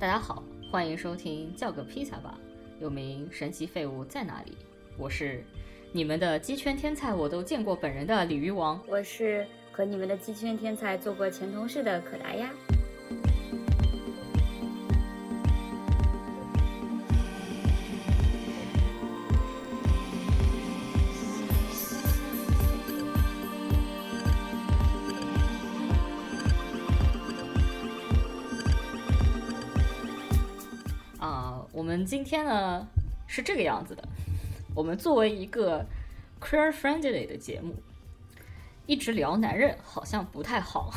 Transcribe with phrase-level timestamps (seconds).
[0.00, 2.38] 大家好，欢迎收听叫个披萨吧，
[2.80, 4.56] 又名神奇废物在哪里？
[4.96, 5.42] 我是
[5.90, 8.80] 你们的鸡圈天才，我都见过本人的鲤鱼王。
[8.86, 12.48] 我是和你们的鸡圈天才做过前同事的可达鸭。
[31.98, 32.86] 们今天呢
[33.26, 34.02] 是这个样子的，
[34.74, 35.84] 我们作为一个
[36.40, 37.74] queer friendly 的节目，
[38.86, 40.94] 一直聊男人好像不太好。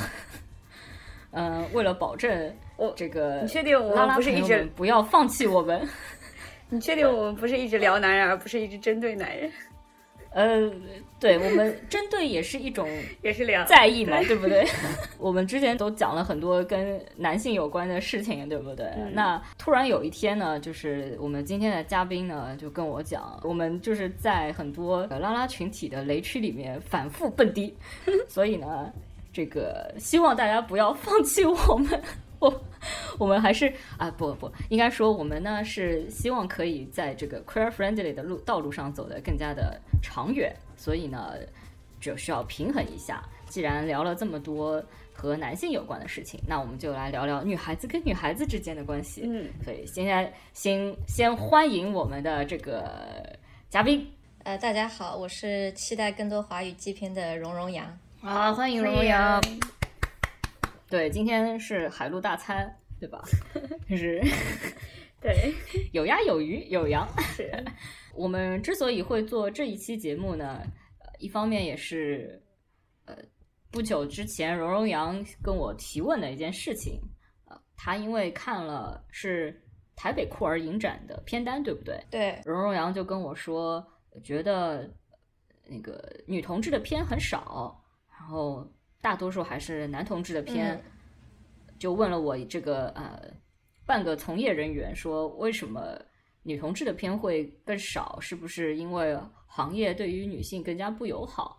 [1.32, 5.88] 呃，为了保证我这个你确定我们不是一直不要放弃我们？
[6.70, 9.52] 你确定我们不是一直聊男人，而不是一直针对男人？
[10.34, 10.72] 呃，
[11.20, 12.88] 对我们针对也是一种
[13.22, 14.66] 也是两在意嘛，对不对？
[15.20, 18.86] 我们之前都讲了很多跟男性有关的事情，对不对？
[18.98, 27.76] 嗯那突然有一天呢，就是我们今天的嘉宾呢，就跟我讲，我们就是在很多呃拉拉群体的雷区里面反复蹦迪，
[28.30, 28.90] 所以呢，
[29.34, 32.02] 这个希望大家不要放弃我们。
[32.40, 32.50] 我
[33.20, 41.34] 我们还是啊不不，应该说我们呢是希望可以在这个 queer friendly 的路道路上走得更加的长远，所以呢
[42.00, 43.24] 就需要平衡一下。
[43.48, 44.82] 既然聊了这么多
[45.14, 49.24] 和男性有关的事情，那我们就来聊聊女孩子跟女孩子之间的关系。
[49.26, 53.38] 嗯，所以现在先先欢迎我们的这个
[53.70, 54.10] 嘉宾
[54.44, 57.86] 呃，大家好，我是期待更多华语基片的荣荣杨。
[58.22, 59.42] 啊，欢迎荣荣阳。
[60.92, 63.24] 对，今天是海陆大餐，对吧？
[63.90, 64.22] 就是
[65.22, 65.54] 对，
[65.94, 67.08] 有鸭有鱼有羊。
[67.18, 67.50] 是，
[68.14, 70.62] 我们之所以会做这一期节目呢，
[71.00, 72.44] 呃，一方面也是
[73.06, 73.16] 呃
[73.72, 77.00] 不久之前荣荣阳跟我提问的一件事情，
[77.46, 79.64] 呃，他因为看了是
[79.96, 82.04] 台北酷儿影展的片单，对不对？
[82.12, 83.82] 对，荣荣阳就跟我说，
[84.26, 84.94] 觉得
[85.66, 87.82] 那个女同志的片很少，
[88.12, 88.70] 然后
[89.02, 90.84] 大多数还是男同志的片，嗯
[91.80, 93.20] 就问了我这个呃
[93.86, 96.00] 半个从业人员说，为什么
[96.44, 98.20] 女同志的片会更少？
[98.20, 99.18] 是不是因为
[99.48, 101.58] 行业对于女性更加不友好？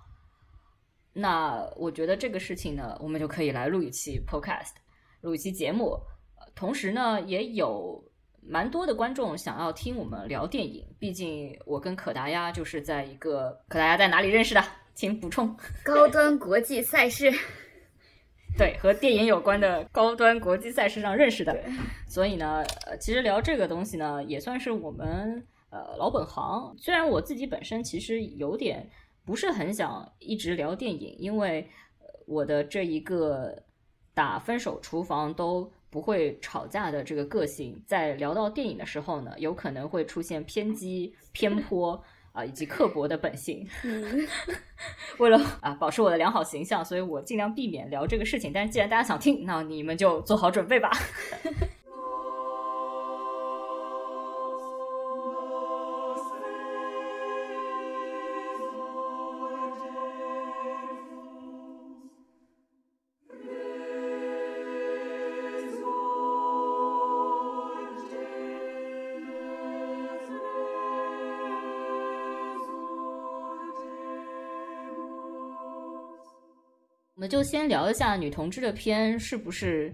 [1.12, 4.74] 那我觉得这个事情呢，我们就可以来录一期 podcast，
[5.20, 5.98] 录一期节目。
[6.38, 8.02] 呃同时呢，也有
[8.40, 14.62] 蛮多的观众想要听我们聊电影，毕竟我跟可达鸭就是在一个可达鸭在哪里认识的？
[15.02, 15.52] 请补充。
[15.82, 17.28] 高端国际赛事。
[18.56, 21.58] 对，和电影有关的高端国际赛事上认识的，
[22.06, 26.72] 所以呢，呃，其实聊这个东西呢，也算是我们呃老本行。
[26.78, 28.88] 虽然我自己本身其实有点
[29.24, 31.68] 不是很想一直聊电影，因为
[31.98, 33.60] 呃我的这一个
[34.14, 42.00] 打分手厨房都不会吵架的这个个性，在聊到电影的时候呢，有可能会出现偏激、偏颇。
[42.32, 44.26] 啊，以及刻薄的本性，嗯，
[45.18, 48.50] 为了啊保持我的良好形象，所以我尽量避免聊这个事情。
[48.52, 50.90] 但是既然大家想听，那你们就做好准备吧。
[77.32, 79.90] 就先聊一下女同志的片是不是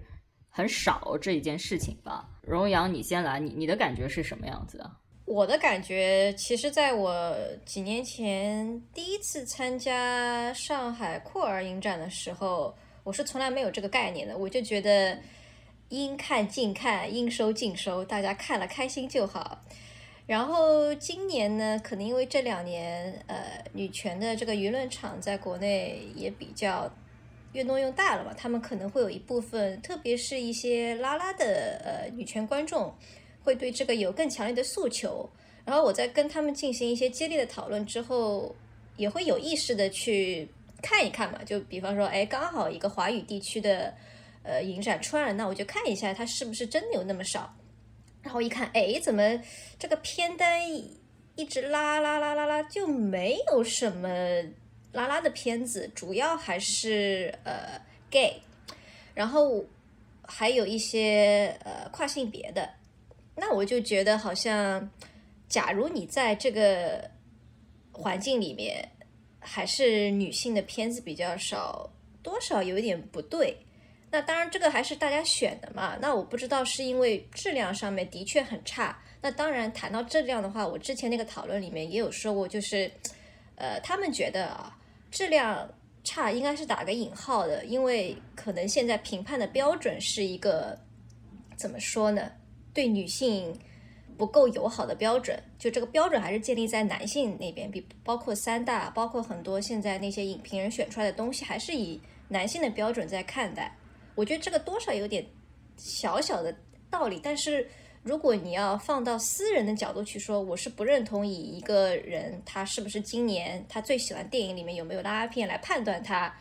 [0.51, 2.29] 很少这一件事情吧。
[2.43, 4.91] 荣阳，你先来，你你的感觉是什么样子的？
[5.25, 15.17] 我的感觉，其实在我几年前第一次参加上海酷儿影展的时候，我是从来没有这个概念的，我就觉得
[15.91, 19.65] 应看尽看，应收尽收，大家看了开心就好。
[20.27, 26.91] 然后今年呢，可能因为这两年，呃，女权的这个舆论场在国内也比较
[27.53, 32.95] 越弄越大了嘛，他们可能会有一部分，特别是一些拉拉的呃女权观众，
[33.43, 35.29] 会对这个有更强烈的诉求。
[35.65, 38.55] 然后我在跟他们进行一些激烈的讨论之后，
[38.97, 40.49] 也会有意识的去
[40.83, 43.93] 看一看嘛，就比方说，哎，刚好一个华语地区的
[44.43, 47.55] 呃影展出来了，那我就看一下它是不是真的有那么少。
[48.23, 49.41] 然后一看，哎，怎么
[49.79, 50.61] 这个片单
[51.37, 54.09] 一直拉拉拉拉拉，就没有什么
[54.99, 57.81] 拉拉的片子，主要还是呃
[58.11, 58.43] gay，
[59.15, 59.65] 然后
[60.23, 62.69] 还有一些呃跨性别的。
[63.37, 64.91] 那我就觉得好像，
[65.49, 67.09] 假如你在这个
[67.93, 68.89] 环境里面，
[69.39, 71.89] 还是女性的片子比较少，
[72.21, 73.57] 多少有点不对。
[74.11, 75.97] 那当然，这个还是大家选的嘛。
[76.01, 79.01] 那我不知道是因为质量上面的确很差。
[79.21, 82.91] 那当然，谈到质量的话，我之前那个讨论里面也有说过，就是，
[83.57, 84.78] 呃，他们觉得啊，
[85.11, 85.69] 质量
[86.05, 90.79] 差应该是打个引号的，因为可能现在评判的标准是一个
[91.57, 92.31] 怎么说呢？
[92.73, 93.59] 对女性
[94.17, 95.43] 不够友好的标准。
[95.59, 103.77] 就这个标准还是建立在男性那边，比包括三大，包括很多现在那些影评人选出来的东西，还是以男性的标准在看待。
[104.15, 105.27] 我觉得这个多少有点
[105.77, 106.55] 小小的
[106.91, 107.69] 道理，但是
[108.03, 116.35] 如果你要放到私人的角度去说，我是不认同以一个人他是不是今年他最喜欢电影里面有没有拉片来判断他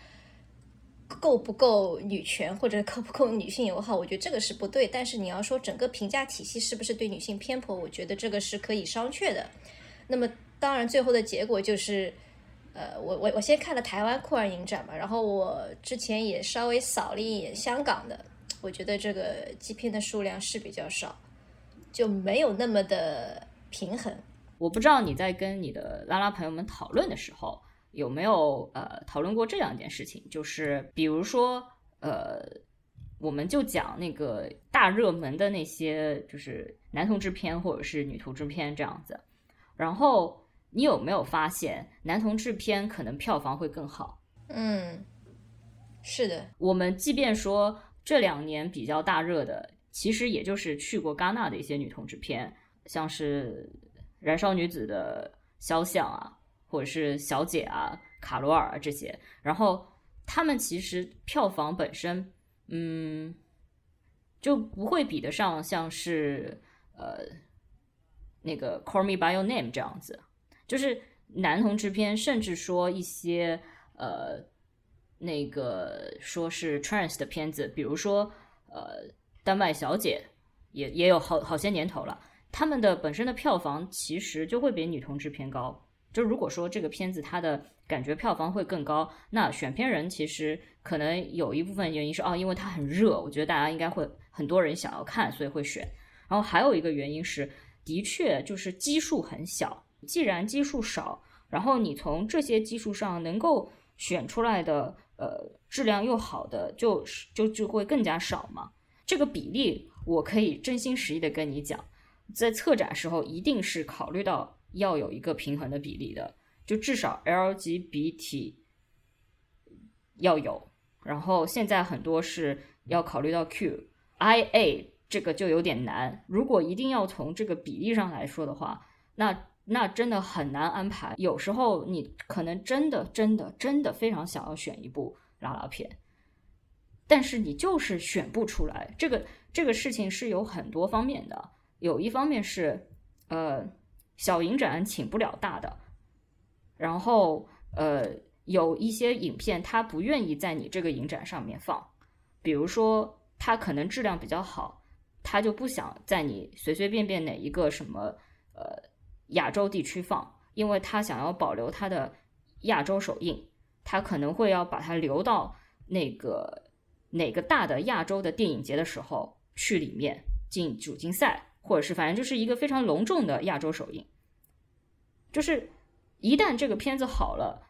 [1.07, 4.88] 够不够女权或者够不够女性友好，我觉得这个是不对。
[4.88, 9.50] 但是你要说整个评价体系是不是对女性偏颇，我觉得这个是可以商榷的。
[10.07, 12.13] 那么当然最后的结果就是。
[12.80, 18.24] 呃，我我我先看了台湾酷儿影展嘛，然后我之前也稍微扫了一眼香港的，
[18.62, 21.18] 我觉得这个基片的数量是比较少，
[21.92, 24.16] 就没有那么的平衡。
[24.57, 27.62] 我不知道你在跟你的拉拉朋友们讨论的时候，
[27.92, 31.63] 有没有呃讨论过这样一件事情，就是比如说
[32.00, 32.44] 呃，
[33.19, 39.19] 我们就讲那个大热门的那些，就是男同志片或者是女同志片这样子，
[39.75, 40.42] 然后。
[40.69, 44.19] 你有没有发现男同志片可能票房会更好？
[44.50, 45.04] 嗯，
[46.04, 46.45] 是的。
[46.57, 52.56] 我们即便说这两年比较大热的，其实也就是去过戛纳的一些女同志片，
[52.86, 53.69] 像是
[54.19, 56.38] 《燃烧女子的肖像》啊，
[56.68, 59.18] 或者是《小姐》啊、《卡罗尔》啊这些。
[59.42, 59.88] 然后
[60.25, 62.31] 他们其实票房本身，
[62.68, 63.34] 嗯，
[64.42, 66.62] 就不会比得上像是
[66.95, 67.19] 呃
[68.42, 70.19] 那个《Call Me by Your Name》这样子。
[70.68, 73.62] 就是男同志片，甚至说一些
[73.95, 74.45] 呃，
[75.18, 78.31] 那个说是 trans 的片子，比如说
[78.68, 79.10] 呃，
[79.47, 80.21] 丹麦小姐
[80.73, 82.19] 也也有好好些年头了，
[82.51, 85.81] 他们的本身的票房其实就会比女同志偏高。
[86.11, 95.88] 就如果说这个片子它的感觉票房会更高，那选片人其实可能有一部分原因是哦，因为它很热，我觉得大家应该会很多人想要看，所以会选。
[96.27, 97.49] 然后还有一个原因是，
[97.85, 99.81] 的确就是基数很小。
[100.05, 107.01] 既然基数少，然后你从这些基数上能够选出来的，呃，质量又好的，就
[107.33, 108.69] 就就会更加少嘛。
[109.07, 111.83] 这个比例，我可以真心实意的跟你讲，
[112.36, 118.54] 在策展时候一定是考虑到要有一个平衡的比例的，就至少 LGBT
[120.18, 120.71] 要有，
[121.04, 126.24] 然后现在很多是要考虑到 QIA，这个就有点难。
[126.27, 129.48] 如果一定要从这个比例上来说的话，那。
[129.69, 131.13] 那真的很难安排。
[131.18, 136.00] 有时候你可能真的、真的、真的非常想要选一部拉拉片，
[137.07, 138.94] 但是你就是选不出来。
[138.98, 141.50] 这个这个事情是有很多方面的。
[141.80, 142.80] 有一方面是，
[143.30, 143.65] 呃，
[144.18, 145.75] 小影展请不了大的，
[146.75, 148.06] 然后呃，
[148.45, 151.83] 有一些影片他不愿意在你这个影展上面放，
[152.42, 154.83] 比如说他可能质量比较好，
[155.23, 158.14] 他就不想在你随随便便哪一个什么
[158.54, 158.64] 呃。
[159.31, 162.09] 亚洲地区放，因为他想要保留他的
[162.61, 163.37] 亚洲首映，
[163.83, 165.54] 他可能会要把它留到
[165.85, 166.49] 那个
[167.09, 174.06] 哪个大的亚洲的电影节的时候去里面进主竞赛，或者是反正就是一个非常隆重的亚洲首映。
[175.31, 175.69] 就是
[176.19, 177.61] 一旦这个片子好了，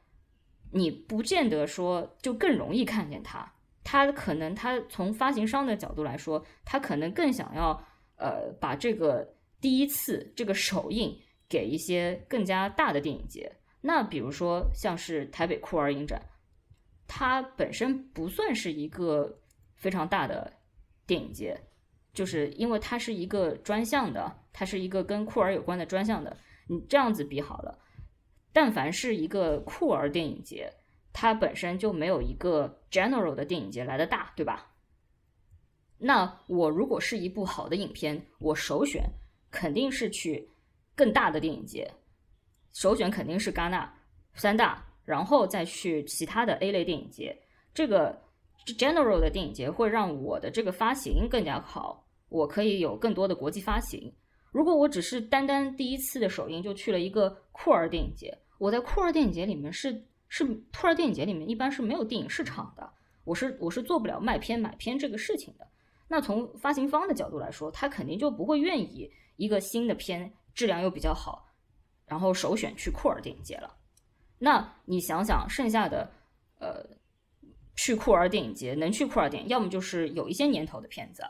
[0.71, 3.51] 你不见得说就更容易看见它，
[3.83, 7.71] 他可能他从发行商的角度来说，他可能更想要
[8.17, 11.17] 呃把这个第一次这个首映。
[11.49, 16.21] 给一些更加大的电影节，那比如说像是台北酷儿影展，
[17.07, 19.39] 它本身不算是一个
[19.75, 20.51] 非常大的
[21.05, 21.59] 电影节，
[22.13, 26.35] 就是因为它是一个专项的，它是一个跟酷儿有关的专项的。
[26.67, 27.79] 你这样子比好了，
[28.51, 30.71] 但凡是一个酷儿电影节，
[31.13, 34.71] 它本身就没有一个 general 的电影节来的大，对吧？
[35.97, 39.03] 那我如果是一部好的影片，我首选
[39.49, 40.49] 肯定是去。
[40.95, 41.93] 更大的电影节，
[42.73, 43.93] 首选肯定是戛纳
[44.33, 47.33] 三大，然后再去其他的 A 类电影节。
[47.73, 48.21] 这个
[48.77, 54.13] general 的电影节会让我的这个发行更加好，我可以有更多的国际发行。
[54.51, 60.43] 如果我只是单单第一次的首映就去了一个酷儿电影节，我在酷儿电影节里面是是
[60.77, 62.91] 酷儿电影节里面一般是没有电影市场的，
[63.23, 65.65] 我是我是做不了卖片买片这个事情的。
[66.09, 70.31] 那从发行方的角度来说，他肯定就不会愿意一个新的片。
[70.53, 71.45] 质量又比较好，
[72.07, 73.76] 然后首选去酷儿电影节了。
[74.39, 76.09] 那你想想，剩下的
[76.59, 76.85] 呃
[77.75, 81.23] 去库尔电影节能去库尔电影，要么就是有一些年头的片子，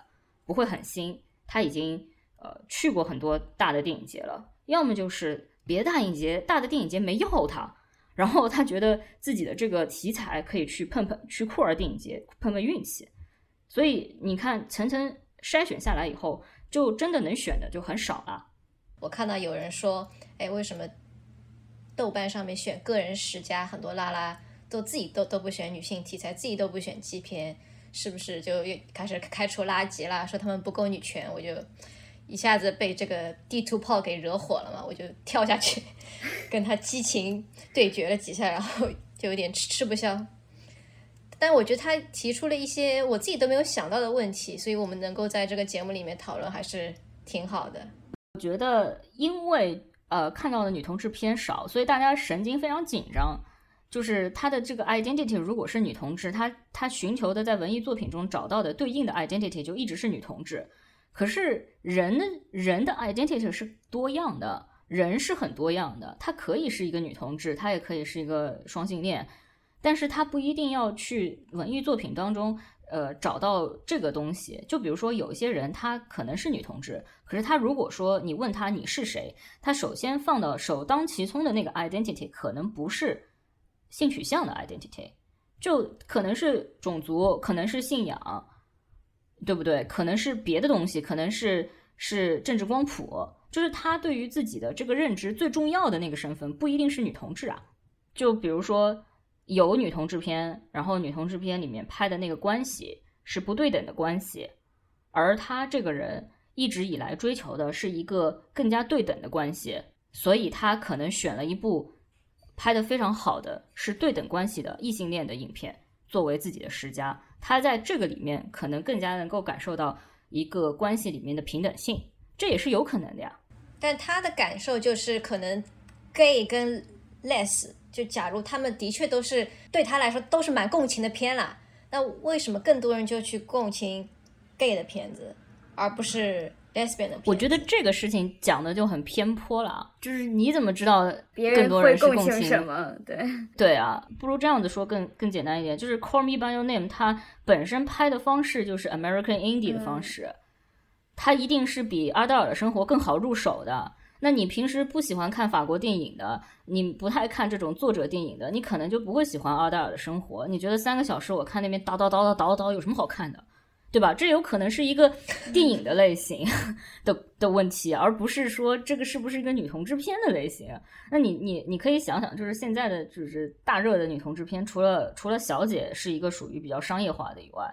[0.46, 1.98] 不会很新，他已经
[2.38, 7.74] 呃去过很多大的电影节了；要么就是别的大影节大的电影节没要他，
[8.14, 13.08] 然后他觉得自己的这个题材可以去碰碰去库尔电影节碰碰运气。
[13.70, 18.46] 所以你看层层筛选下来以后，就真的能选的就很少了。
[19.00, 20.88] 我看到有人说，哎，为什么
[21.98, 24.40] 豆瓣上面选个人十佳，很多拉拉
[24.70, 27.58] 都自己都都不选女性题材，自己都不选基片，
[27.92, 30.26] 是不是就又开始开除垃圾了？
[30.28, 31.50] 说他们不够女权，我就
[32.28, 35.82] 一下子被这个地图炮给惹火了嘛，我就跳下去
[36.50, 38.88] 跟他激情对决了几下，然后
[39.18, 40.26] 就有点吃吃不消。
[41.40, 46.94] 但我觉得他提出了一些我自己都没有想到的问题，所以我们能够在这个节目里面讨论，还是
[47.26, 47.88] 挺好的。
[48.34, 53.40] 我觉得，因为呃看到的女同志偏少，所以大家神经非常紧张。
[53.90, 60.68] 就是她的这个 identity 如果是女同志，她她寻求的在文艺作品中找到的对应的 identity 就一直是女同志。
[61.14, 62.20] 可是人
[62.52, 69.26] 人的 identity 是多样的，人是很多样的，她可以是一个女同志，她也可以是一个双性恋，
[69.82, 72.60] 但是她不一定要去文艺作品当中。
[72.90, 83.22] 呃，找到这个东西，就比如说有些人，她可能是女同志，可是她如果说你问她你是谁，她首先放到首当其冲的那个 identity 可能不是
[83.90, 85.12] 性取向的 identity，
[85.60, 88.48] 就可能是种族，可能是信仰，
[89.46, 89.84] 对不对？
[89.84, 97.62] 可能是别的东西，可能是是政治光谱，就是她对于自己的这个认知最重要的那个身份不一定是女同志啊，
[98.16, 99.04] 就比如说。
[99.48, 104.50] 有女同志片，然后女同志片里面拍的那个关系是不对等的关系，
[105.12, 106.26] 而他这个人
[106.56, 111.90] 一直以来追求的是一个更加对等的关系，所以他可能选了一部
[112.56, 115.76] 拍的非常好的是对等关系的异性恋的影片
[116.08, 119.98] 作为自己的十佳，他在这个里面可能更加能够感受到
[120.30, 121.98] 一个关系里面的平等性，
[122.38, 123.40] 这也是有可能的呀。
[123.80, 125.64] 但他的感受就是可能
[126.12, 126.84] gay 跟
[127.28, 127.70] less。
[127.92, 131.58] 就假如他们的确都是对他来说都是蛮共情的片啦，
[131.90, 134.08] 那为什么更多人就去共情
[134.56, 135.36] gay 的片子，
[135.74, 137.20] 而不是 lesbian 的？
[137.26, 142.94] 我觉得这个事情讲的就很偏颇了啊，就是你怎么知道更多人是共情什么？
[143.04, 143.18] 对
[143.58, 150.30] 对啊，不如这样子说更更简单一点，就是 Call Me by Your Name，它本身拍的方式就是 American Indie 的方式，
[151.16, 153.92] 它一定是比阿黛尔的生活更好入手的。
[154.20, 160.48] 那你平时不喜欢看法国电影的，你不太看这种作者电影的，你可能就不会喜欢奥黛尔的生活。
[160.48, 163.44] 你觉得三个小时我看那边叨叨叨叨叨叨有什么好看的，
[163.92, 164.14] 对吧？
[164.16, 165.08] 这有可能是一个
[165.54, 166.48] 电影的类型
[167.06, 170.68] 的的问题，而不是说这个是不是一个女同志片的类型。
[171.12, 177.72] 那你你你可以想想，就是现在的就是大热的女同志片，除了除了小姐是一个属于比较商业化的以外，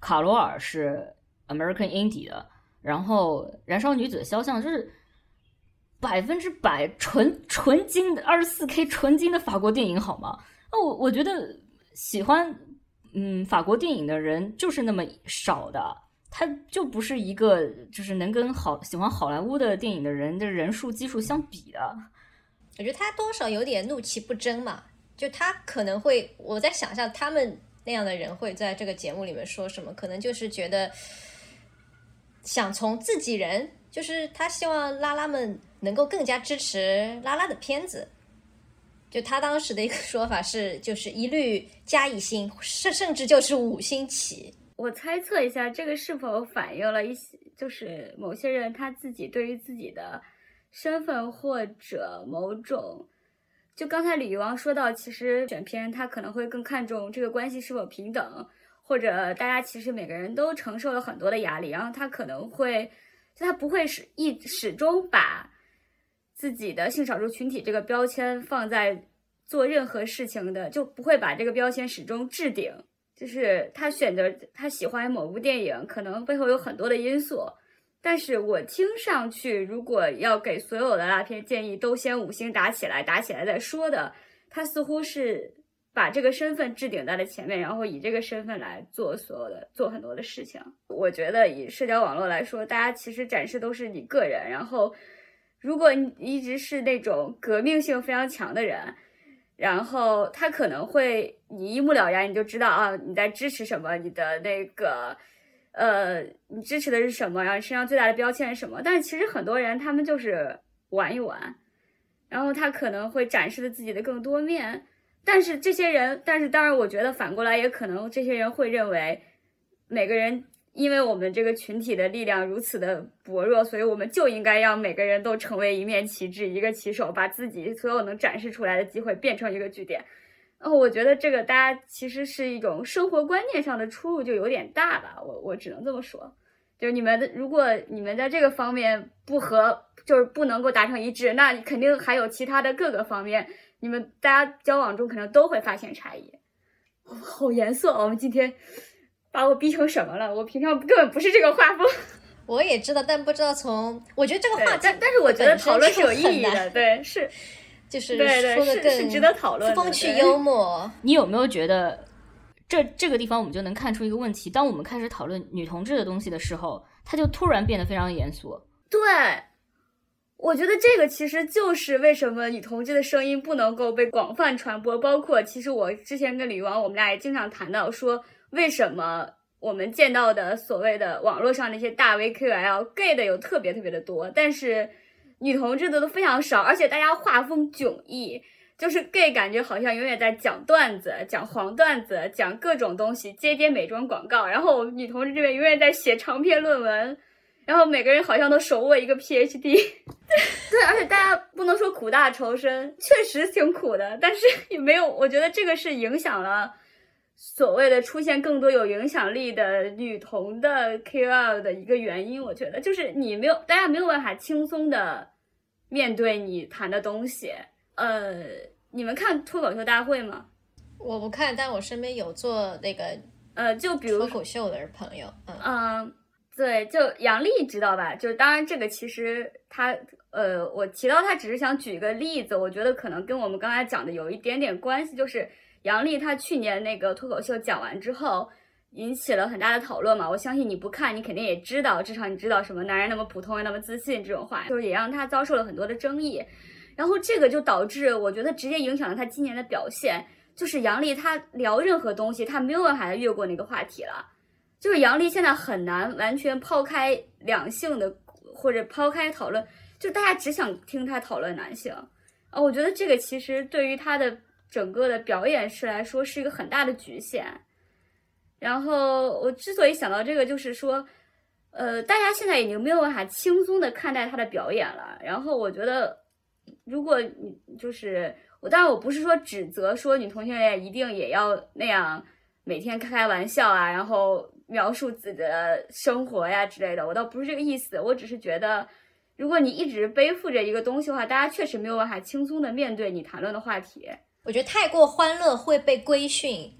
[0.00, 1.08] 卡罗尔是
[1.46, 2.44] American Indie 的，
[2.82, 4.92] 然后燃烧女子的肖像就是。
[6.08, 10.38] 百分之百纯纯金的二十四 K 纯金的法国电影好吗？
[10.70, 11.52] 那我我觉得
[11.94, 12.56] 喜欢
[13.12, 15.82] 嗯法国电影的人就是那么少的，
[16.30, 21.80] 他就不是一个就是能跟好喜欢好莱坞的电影的人的人数基数相比的。
[22.78, 24.84] 我觉得他多少有点怒其不争嘛，
[25.16, 30.88] 就他可能会我在想象他们那样的人会在这个节目里面说什么，可能就是觉得
[32.44, 35.58] 想从自己人，就是他希望拉拉们。
[35.80, 38.08] 能够更加支持拉拉的片子，
[39.10, 44.52] 就他当时的一个说法是，就是一律加一星，甚甚至就是五星起。
[44.76, 50.20] 我猜测一下，这个是否反映了一些，就是某些人他自己对于自己的
[50.70, 53.06] 身份或者某种，
[53.74, 58.46] 就刚才李玉王说到，其实选片他可能会更看重这个关系是否平等，
[58.82, 62.90] 或者大家其实每个人都承受了很多的压力，然后他可能会，
[63.34, 65.50] 就他不会是一始终把。
[66.36, 69.02] 自己的性少数群体这个标签放在
[69.46, 72.72] 做任何事情的，就不会把这个标签始终置顶。
[73.16, 77.46] 就是他选择他喜欢某部电影，可能背后有很多的因素。
[78.02, 84.12] 但是我听上去，如果要给所有的拉片建议都先五星打起来，打起来再说的，
[84.50, 85.54] 他似乎是
[85.94, 90.60] 把这个身份置顶在了前面，然后以这个身份来做所有的做很多的事情。
[90.88, 94.94] 我觉得以社交网络来说，大家其实展示都是你个人，然后。
[95.66, 98.78] 如果你一直是那种革命性非常强的人，
[99.56, 105.16] 然后他可能会你一目了然，你就知道啊你在支持什么，你的那个
[105.72, 108.80] 呃你支持的是什么，然后身上最大的标签是什么。
[108.80, 110.56] 但是其实很多人他们就是
[110.90, 111.56] 玩一玩，
[112.28, 114.80] 然后他可能会展示的自己的更多面，
[115.24, 119.20] 但是这些人，但是当然，我觉得反过来也可能，这些人会认为，
[119.88, 120.44] 每个人
[120.76, 130.04] 因为我们这个群体的力量如此的薄弱，所以我们就应该让每个人都成为一面旗帜，一个旗手，把自己所有能展示出来的机会变成一个据点。
[130.58, 136.30] 然后我觉得这个大家其实是一种生活观念上的出入就有点大吧，我我只能这么说。
[136.78, 143.48] 就是你们，如果你们在这个方面不合，就是不能够达成一致，那肯定还有其他的各个方面，
[143.80, 146.30] 你们大家交往中可能都会发现差异。
[147.02, 148.52] 好严肃，我们今天
[149.30, 150.34] 把我逼成什么了？
[150.34, 151.86] 我平常根本不是这个画风。
[152.46, 157.28] 我也知道，但不知道从，我觉得这个话题，但但是我觉得讨论是有意义的，对，是，
[157.88, 160.90] 就是对对是是值得讨论，风趣幽默。
[161.02, 162.04] 你有没有觉得？
[162.68, 168.60] 这这个地方我们就能看出一个问题：当我们开始讨论女同志的东西的时候，它就突然变得非常严肃。
[168.90, 169.00] 对，
[170.36, 174.98] 我觉得这个其实就是为什么女同志的声音不能够被广泛传播。
[174.98, 179.28] 包括其实我之前跟李王，我们俩也经常谈到说，为什么
[179.60, 184.88] 我们见到的所谓的网络上那些大 V Q L gay 的有特别特别的多，但是
[185.38, 188.42] 女同志的都非常少，而且大家画风迥异。
[188.78, 194.46] 就是 gay 感觉好像永远在讲段子，讲黄段子，讲各种东西，接接美妆广告。
[194.46, 197.16] 然后女同志这边永远在写长篇论文，
[197.64, 199.62] 然后每个人好像都手握一个 PhD。
[200.70, 205.08] 对，而且大家不能说苦大仇深，确实挺苦的，但是也没有。
[205.08, 206.70] 我觉得这个是影响了
[207.36, 212.42] 所谓的出现更多有影响力的女同的 KOL 的一个原因。
[212.42, 215.28] 我觉得就是你没有，大家没有办法轻松的
[215.90, 217.52] 面对你谈的东西。
[217.94, 218.42] 呃，
[218.90, 220.46] 你们看脱口秀大会吗？
[220.98, 223.04] 我不看，但我身边有做那个
[223.54, 226.10] 呃，就比如脱口秀的朋友，嗯，
[226.56, 228.14] 对，就杨笠知道吧？
[228.14, 229.94] 就是当然这个其实他
[230.30, 235.48] 呃，我提到他只是想举一个例子，我觉得可能跟我们刚才讲的有一点点关系，就是
[235.86, 238.48] 杨笠他去年那个脱口秀讲完之后，
[238.90, 240.28] 引起了很大的讨论嘛。
[240.28, 246.44] 我相信你不看，你肯定也知道，至少你知道什么男人那么普通又那么自信这种话，就是也让他遭受了很多的争议。
[246.96, 250.26] 然后这个就导致，我觉得直接影响了他今年的表现。
[250.56, 254.26] 就是杨笠，他聊任何东西，他没有办法越过那个话题了。
[254.80, 258.12] 就是杨笠现在很难完全抛开两性的，
[258.54, 259.64] 或者抛开讨论，
[260.00, 261.92] 就大家只想听他讨论男性。
[262.50, 264.34] 啊，我觉得这个其实对于他的
[264.70, 267.46] 整个的表演式来说是一个很大的局限。
[268.58, 271.06] 然后我之所以想到这个，就是说，
[271.70, 275.18] 呃，大家现在已经没有办法轻松的看待他的表演了。
[275.22, 276.24] 然后我觉得。
[276.84, 282.24] 如果你就是我，当然我不是说指责说女同性恋一定也要那样
[282.64, 288.00] 每天开开玩笑啊，然后描述自己的生活呀之类的，我倒不是这个意思。
[288.00, 288.86] 我只是觉得，
[289.36, 294.08] 如果你一直背负着一个东西的话，大家确实没有办法轻松的面对你谈论的话题。
[294.46, 296.72] 我觉得太过欢乐会被规训，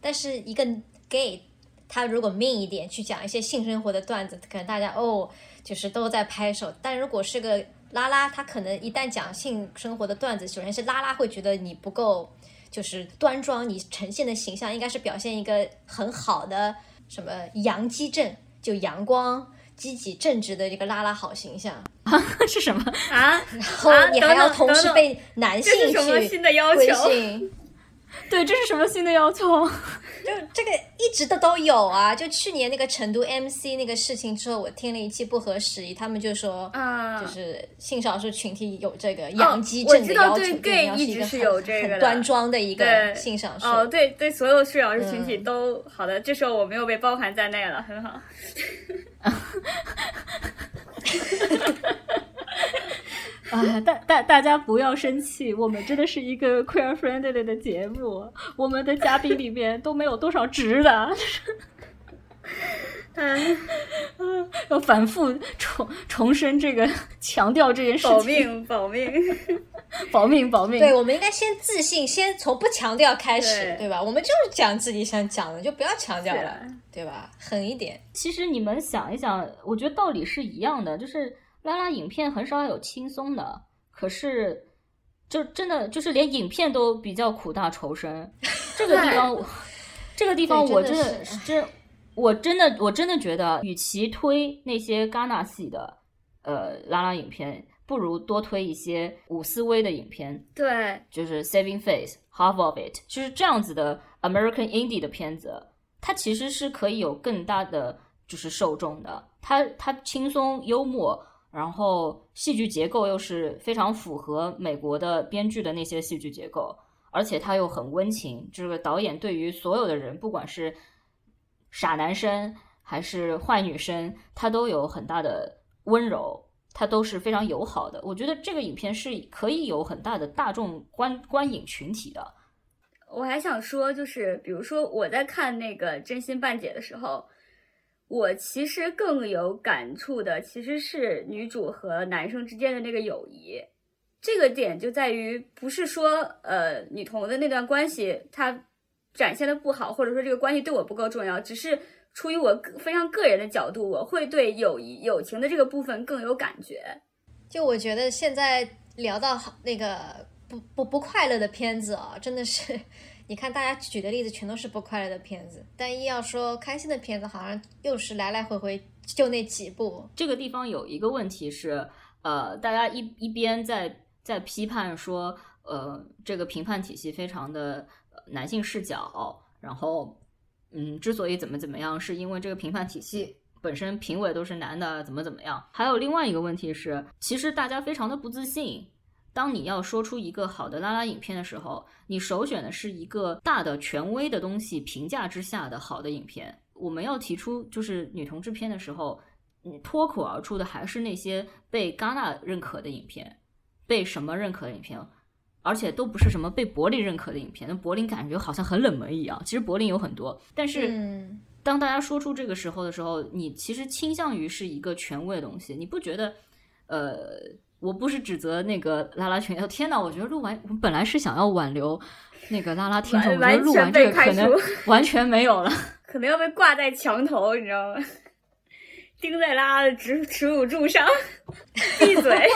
[0.00, 0.64] 但是一个
[1.08, 1.42] gay
[1.88, 5.28] 他如果命一点去讲一些性生活的段子，可能大家哦
[5.64, 6.72] 就是都在拍手。
[6.80, 12.32] 但如果是个拉拉，他可能一旦讲性生活的段子，首先是拉拉会觉得你不够，
[12.70, 16.72] 就是端庄，你呈现的形象应该是表现一个很好的
[17.08, 22.12] 什么阳基正，就阳光、积极、正直的这个拉拉好形象啊？
[22.46, 23.42] 是什么啊？
[23.50, 26.28] 然后你还要同时被男性去规
[27.08, 27.50] 训。
[28.28, 29.66] 对，这是什么新的要求？
[30.24, 32.14] 就这个一直的都有啊。
[32.14, 43.66] 就去年那个成都 MC 那个事情之后，我听了一期不合时宜，他们就说，啊，就是性少数群体有这个阳基症的要求，对，gay 一直是有这个很端庄的一个性少数。
[43.66, 48.20] 哦，对对，所有性少数群体都好的，这时候我没有被包含在内了，很好。
[53.52, 61.14] 啊，大大大家不要生气，我们真的是一个 queer friendly 的节目，我们的嘉宾里面都没有多少直的，
[63.14, 63.58] 嗯，
[64.70, 66.88] 要反复重重申这个，
[67.20, 69.60] 强调这件事情，保命，保命，
[70.10, 70.80] 保命，保命。
[70.80, 74.02] 对，我们应该先自信，先从不强调开始，对吧？
[74.02, 76.58] 我们就是讲自己想讲的，就不要强调了，
[76.90, 77.30] 对吧？
[77.38, 78.00] 狠一点。
[78.14, 81.36] 其实你们想一想，我觉得道理是一样的，就是。
[81.62, 84.66] 拉拉影片很少有轻松的，可是
[85.28, 88.30] 就真的就是连影片都比较苦大仇深。
[88.76, 89.36] 这个地方，
[90.16, 91.64] 这个地方我真的真
[92.14, 95.96] 我真的我真的觉得，与其推那些戛纳系的
[96.42, 100.44] 呃拉拉影片，不如多推一些伍思威的影片。
[100.54, 105.64] 对，就是 Saving Face、Half of It，就是这样子的 American Indie 的片子，
[106.00, 107.96] 它其实是可以有更大的
[108.26, 109.28] 就是受众的。
[109.40, 111.24] 它它轻松幽默。
[111.52, 116.74] 然后戏剧结构又是非常符合美国的编剧的那些戏剧结构，
[117.10, 118.48] 而且它又很温情。
[118.50, 120.74] 这个导演对于所有的人，不管是
[121.70, 128.00] 傻男生还是坏女生，他都有很大的温柔，他都是非常友好的。
[128.02, 132.26] 我觉得这个影片是可以有很大的大众观观影群体的。
[133.10, 137.22] 我还想说，就是比如说我在看那个《真心半解》的时候，
[138.12, 143.58] 我其实更有感触的其实是女主和男生之间的那个友谊。
[144.20, 148.66] 这个点就在于，不是说呃女同的那段关系她
[149.14, 151.78] 展现的不好，或者说这个关系对我不够重要，只是
[152.12, 156.82] 出于我非常个人的角度，我会对友谊友情的这个部分更有感觉。
[157.48, 159.96] 就我觉得现在聊到好那个。
[160.52, 162.78] 不不不快乐的片子啊，真的是，
[163.26, 170.08] 你看大家举的例子全都是不快乐的片子，但一要说开心的片子，好像又是来来回回就那几部。
[170.14, 171.88] 这个地方有一个问题是，
[172.22, 177.86] 呃，大家一一边在在批判说，呃，这个评判体系非常的
[178.26, 180.16] 男性视角，然后，
[180.72, 185.62] 嗯，之所以怎么怎么样，是因为这个评判体系本身评委都是男的，怎么怎么样。
[185.72, 188.86] 还有另外一个问题是，其实大家非常的不自信。
[189.34, 196.54] 当你要说出一个好的拉拉影片的时候，你首选的是一个大的权威的东西评价之下的好的影片。
[196.74, 199.18] 我们要提出就是女同志片的时候，
[199.62, 203.34] 你脱口而出的还是那些被戛纳认可的影片，
[203.86, 205.00] 被什么认可的影片，
[205.62, 207.66] 而且都不是什么被柏林认可的影片。
[207.68, 210.38] 那柏林感觉好像很冷门一样，其实柏林有很多。
[210.54, 211.26] 但是
[211.62, 216.34] 当大家说出这个时候的时候，你其实倾向于是一个权威的东西，你不觉得？
[216.86, 217.40] 呃。
[217.82, 222.00] 我不是指责那个拉拉群，哦天呐，我觉得录完，我们本来是想要挽留
[222.48, 224.48] 那个拉拉听众，我觉得录完这个可能
[224.86, 225.70] 完全没有了，
[226.06, 228.00] 可能要被挂在墙头，你知道吗？
[229.20, 231.04] 钉在拉拉的耻耻辱柱上，
[231.98, 232.48] 闭嘴！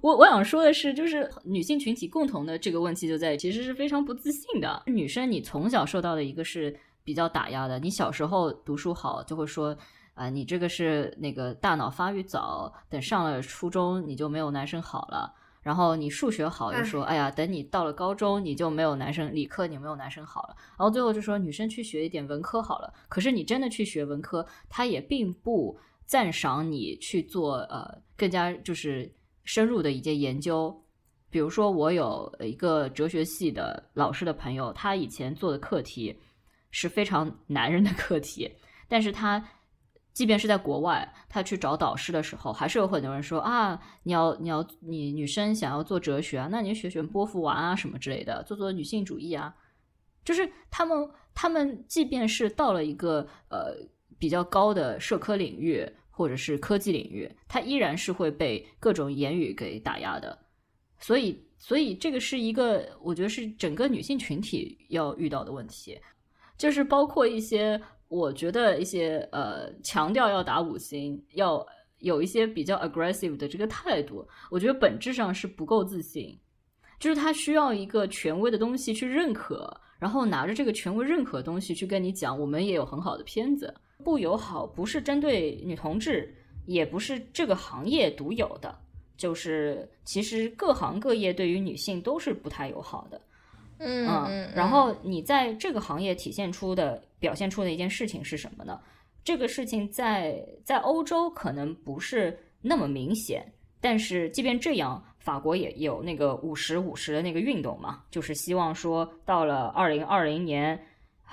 [0.00, 4.82] 我我想说的是，就是女性群体共同的这个问题就在于，其实是非常不自信的。
[4.86, 9.76] 女生，你从小受到的一个是比较打压的，你小时候读书好，就会说。
[10.14, 15.34] 啊，你这个是那个大脑发育早，等上了初中你就没有男生好了。
[15.60, 20.54] 然后你数学好，就说哎呀，等你到了高中你就没有男生，理科你没有男生好了。
[20.78, 22.92] 然后最后就说女生去学一点文科好了。
[23.08, 29.10] 可是你真的去学文科，他也并不赞赏你去做呃更加就是
[29.44, 30.72] 深入的一些研究。
[31.30, 36.14] 比如说我有一个哲学系的老师的朋友，他以前做的课题
[36.70, 38.48] 是非常男人的课题，
[38.86, 39.44] 但是他。
[40.14, 49.52] 即便是在国外，他去找导师的时候，还是有很多人说啊，你要你要你女生想要做哲学啊，那你学学波伏娃啊什么之类的，做做女性主义啊。
[50.24, 53.74] 就是他们他们即便是到了一个呃
[54.16, 60.38] 比较高的社科领域或者是科技领域，他依然是会被各种言语给打压的。
[61.00, 66.00] 所以所以这个是一个我觉得是整个女性群体要遇到的问题，
[66.56, 67.82] 就是包括一些。
[68.14, 71.66] 我觉得一些呃强调要打五星，要
[71.98, 76.38] 有一些比较 aggressive 的这个态度，我觉得本质上是不够自信，
[77.00, 83.74] 就是他需要一个权威的东西去认可，然后拿着这个权威认可的东西去跟你讲，我们也有很好的片子，
[84.04, 86.32] 不友好不是针对女同志，
[86.66, 88.72] 也不是这个行业独有的，
[89.16, 93.20] 就是其实各行各业对于女性都是不太友好的。
[93.86, 98.80] 嗯，然后你在这个行业体现出的、表现出的一件事情是什么呢？
[99.22, 103.44] 这个事情在在欧洲可能不是那么明显，
[103.80, 110.78] 但是即便这样，法国也有那个五十五十的那个运动嘛，就是希望说到了二零二零年，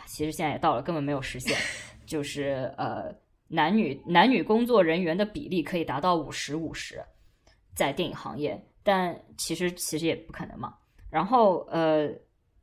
[0.05, 1.57] 其实现在也到了，根本没有实现，
[2.07, 3.13] 就是呃
[3.47, 7.03] 男女男女工作人员的比例可以达到五十五十，
[7.75, 10.73] 在电影行业，但其实其实也不可能嘛。
[11.09, 12.09] 然后呃。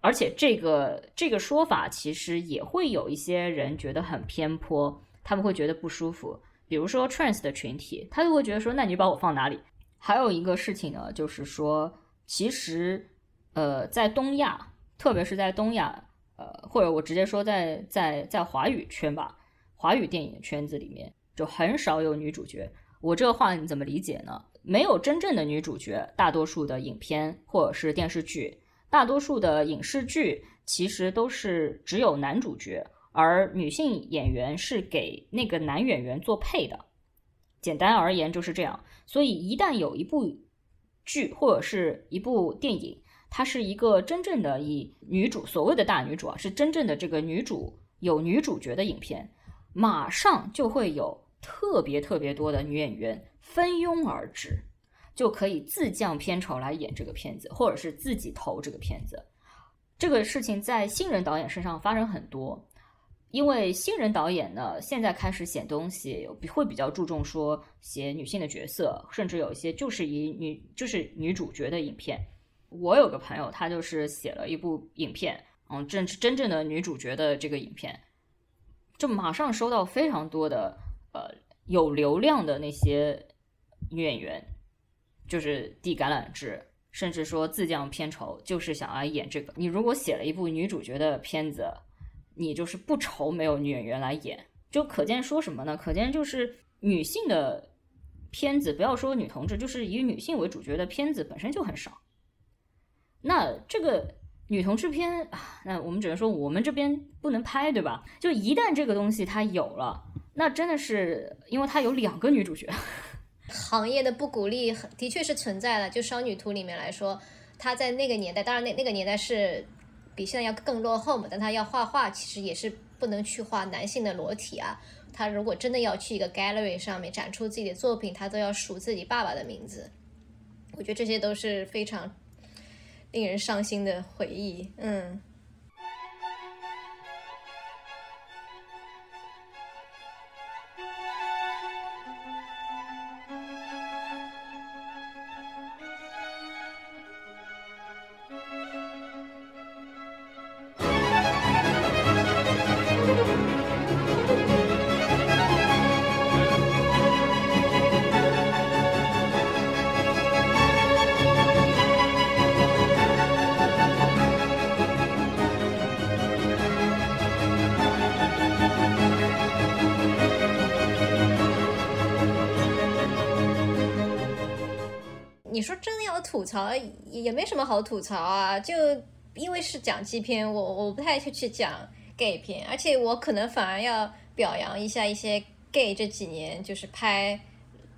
[0.00, 6.38] 而且这个这个说法其实也会有一些人觉得很偏颇，他们会觉得不舒服。
[6.66, 9.58] 比如说 trans 的群体，他就会觉得说，那你把我放哪里？
[9.96, 11.92] 还有一个事情呢，就是说，
[12.26, 13.11] 其实
[13.54, 16.04] 呃，在东亚，特别是在东亚，
[16.37, 19.37] 呃，或者我直接说在在在华语圈吧，
[19.74, 22.70] 华语电影圈子里面，就很少有女主角。
[23.00, 24.44] 我这个话你怎么理解呢？
[24.62, 28.56] 没有真正的女主角，大多数的影片或者是电视剧。
[28.90, 36.79] 大多数的影视剧其实都是只有男主角，而女性演员是给那个男演员做配的。
[37.61, 38.79] 简单而言就是这样。
[39.05, 40.31] 所以一旦有一部
[41.05, 49.29] 剧或者是一部电影，它是一个真正的以女主所谓的大女主啊，是真正的这个女主有女主角的影片，
[49.72, 54.62] 马上就会有特别特别多的女演员蜂拥而至。
[55.18, 59.20] 就可以自降片酬来演这个片子，或者是自己投这个片子。
[59.98, 62.57] 这个事情在新人导演身上发生很多，
[63.33, 72.24] 因为新人导演呢，现在开始写东西会比较注重说写女性的角色，甚至有一些就是以女就是女主角的影片。
[72.68, 77.98] 我有个朋友，他就是写了一部影片，嗯，真真正的女主角的这个影片，
[78.96, 80.78] 就马上收到非常多的
[81.12, 81.28] 呃
[81.66, 83.20] 有流量的那些
[83.90, 84.40] 女演员，
[85.28, 86.60] 就是递橄榄枝。
[86.90, 89.52] 甚至说自降片酬，就是想来演这个。
[89.54, 91.70] 你如果写了一部女主角的片子，
[92.34, 95.76] 你就是不愁没有女演员来演，就可见说什么呢？
[95.76, 97.62] 可见就是女性的
[98.30, 101.96] 片子，不要说女同志，就是以女性为主角的片子本身就很少。
[103.20, 104.12] 那这个
[104.48, 108.02] 女同志片啊，那我们只能说我们这边不能拍，对吧？
[108.18, 110.02] 就一旦这个东西它有了，
[110.34, 112.66] 那真的是因为它有两个女主角。
[113.48, 115.90] 行业的不鼓励的确是存在的。
[115.90, 117.20] 就少女图里面来说，
[117.58, 119.64] 她在那个年代，当然那那个年代是
[120.14, 121.26] 比现在要更落后嘛。
[121.30, 124.80] 但她要画画，其实也是不能去画男性的裸体啊。
[125.12, 129.90] 她如果真的要去一个 gallery 上面展出自己的作品，她都要署自己爸爸的名字。
[130.76, 132.14] 我觉得这些都是非常
[133.11, 134.70] 令人伤心的回忆。
[134.76, 135.20] 嗯。
[176.48, 176.70] 槽
[177.11, 178.74] 也没什么好吐槽啊，就
[179.34, 187.38] 因为是讲基片，我我不太去去讲 gay 片，而且我可能反而要表扬一下一些 gay 这几年就是拍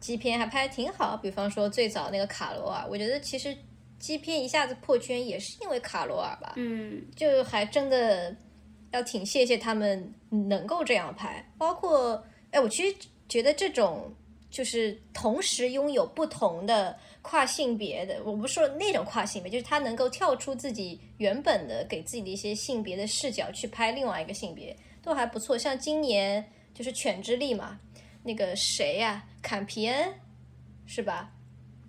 [0.00, 3.56] 基片还拍的挺好，比方说最早那个卡罗尔，我觉得其实
[3.98, 8.36] 基片一下子破圈也是因为卡罗尔吧，嗯，就还真的
[8.90, 12.96] 要挺谢谢他们能够这样拍，包括哎，我其实
[13.28, 14.12] 觉得这种
[14.50, 16.98] 就是同时拥有不同的。
[17.22, 25.56] 跨性别的，我不是说那种跨性别，就是他能够跳出自己原本的给自己的一些性别的视角去拍另外一个性别，都还不错。
[25.56, 27.78] 像今年就是《犬之力》嘛，
[28.22, 30.14] 那个谁呀，坎皮恩
[30.86, 31.32] 是吧？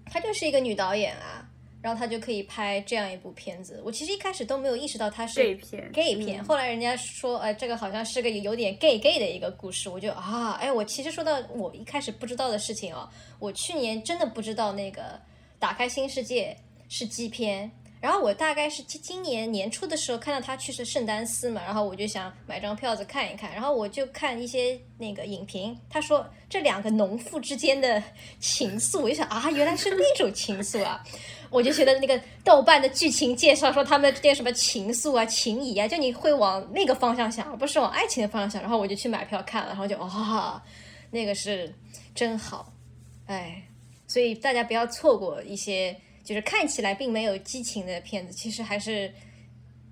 [0.05, 1.49] 她就是一个女导演啊，
[1.81, 3.81] 然后他就可以拍这样一部片子。
[3.83, 6.43] 我其实一开始都没有意识到他是 gay 片，gay 片。
[6.43, 13.09] 后来人家说，哎，这个好像是个有点 gay gay 的一个故事，我就啊，哎，我其实说到我一开始不知道的事情哦。
[13.39, 15.19] 我去年真的不知道那个
[15.57, 16.55] 打开新世界
[16.89, 28.03] 是 G 片，然后我大概是今今年年初的时候看到他去是圣丹斯嘛，然后我就想买张票子看一看，然后我就看一些那个影评，他说这两个农妇之间的
[28.39, 31.03] 情愫，我就想啊，原来是那种情愫啊，
[31.51, 40.61] 我就觉得那个豆瓣的剧情介绍说他们之间什么情愫啊、情谊啊，就你会往那个方向想，而不是往爱情的方向想，然后我就去买票看了，然后就哇，
[41.11, 41.71] 那个是
[42.15, 42.73] 真好。
[43.27, 43.61] 哎，
[44.07, 49.11] 所以大家不要错过一些就是看起来并没有激情的片子，其实还是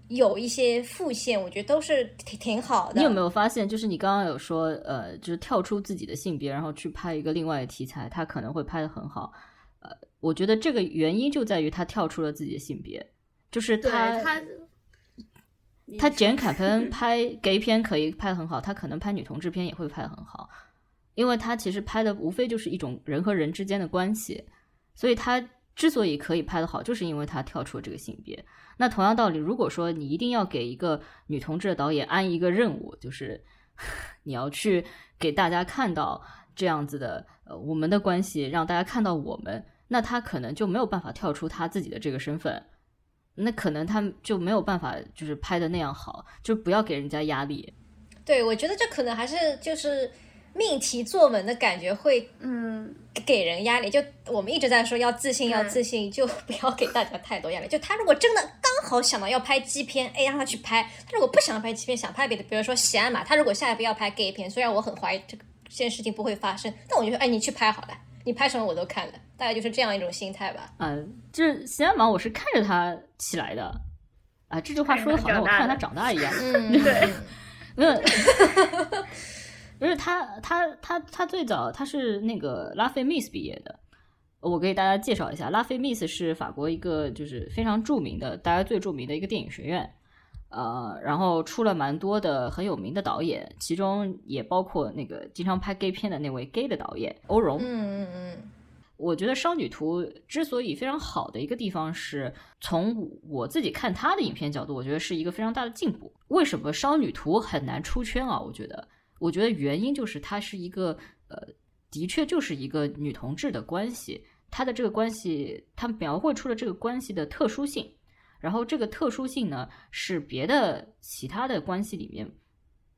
[0.08, 3.00] 有一些副线，我觉得都是挺挺好的。
[3.00, 9.32] 你有没有发现，就是你刚刚有说，呃，就是跳出自己的性别，然后去拍一个另外的题材，他可能会拍的很好。
[9.80, 9.90] 呃，
[10.20, 13.06] 我觉得这个原因就在于他跳出了自己的性别，
[13.52, 14.42] 就是他他
[15.98, 20.50] 他简凯 喷拍 gay 片可以拍的很好，他可能拍女同志片也会拍的很好。
[21.16, 24.42] 因为他其实拍的无非就是一种人和人之间的关系，
[24.96, 25.44] 所以他
[25.80, 28.46] 之所以可以拍得好，就是因为他跳出了这个性别。
[28.76, 33.42] 那同样道理，如果说你一定要给一个女同志的导演安一个任务，就是
[34.24, 34.86] 你要去
[35.18, 36.22] 给大家看到
[36.54, 42.62] 这样子的呃我们的关系，让大家看到我们，那他可能就没有办法跳出他自己的这个身份，
[43.36, 47.74] 那可能他就没有办法就是拍的那样好，就不要给人家压力。
[48.26, 50.12] 对，我觉得这可能还是就是。
[50.60, 52.94] 命题作文的感觉会，嗯，
[53.26, 53.90] 给人压力。
[53.90, 57.68] 就我们一直在说要自信，要自信，就不要给大家太多压力。
[57.70, 70.74] 就他如果真的刚好想到要拍 G 片，哎，让他去拍；他如果不想拍 G 片，想拍别的，比如说喜安马，他如果下一步要拍 gay 片，虽然我很怀疑这个这件事情不会发生，但我就说，哎，你去拍好了，你拍什么我都看了，大概就是这样一种心态吧。
[70.80, 73.74] 嗯，就是喜安马，我是看着他起来的。
[74.50, 76.34] 啊，这句话说的好像我看着他长大一样。
[76.38, 77.10] 嗯，对，
[77.78, 77.86] 没
[79.80, 79.86] 有。
[79.86, 83.80] 不是他，他他他最早他是那个拉菲 Miss 毕业的，
[84.42, 89.90] 我给大家介绍一下，拉菲密斯是法国一个就是非常著名的，大家最著名的一个电影学院。
[90.50, 97.60] 呃，然后出了蛮多的很有名的导演，其中也包括那个经常拍 gay 片的那位 gay 的导演欧荣。
[97.62, 98.38] 嗯嗯嗯，
[98.98, 106.12] 我觉得《少女图》之所以非常好的一个地方是，从我自己看他的影片角度，我觉得是一个非常大的进步。
[106.30, 108.40] 为什么《少女图》很难出圈啊？
[108.40, 108.88] 我觉得，
[109.20, 111.38] 我觉得原因就是它是一个呃，
[111.92, 117.88] 的确就是一个女同志的关系，它的这个关系，它描绘出了这个关系的特殊性。
[118.40, 122.26] 然后这个特殊性呢，是别的其他的关系里面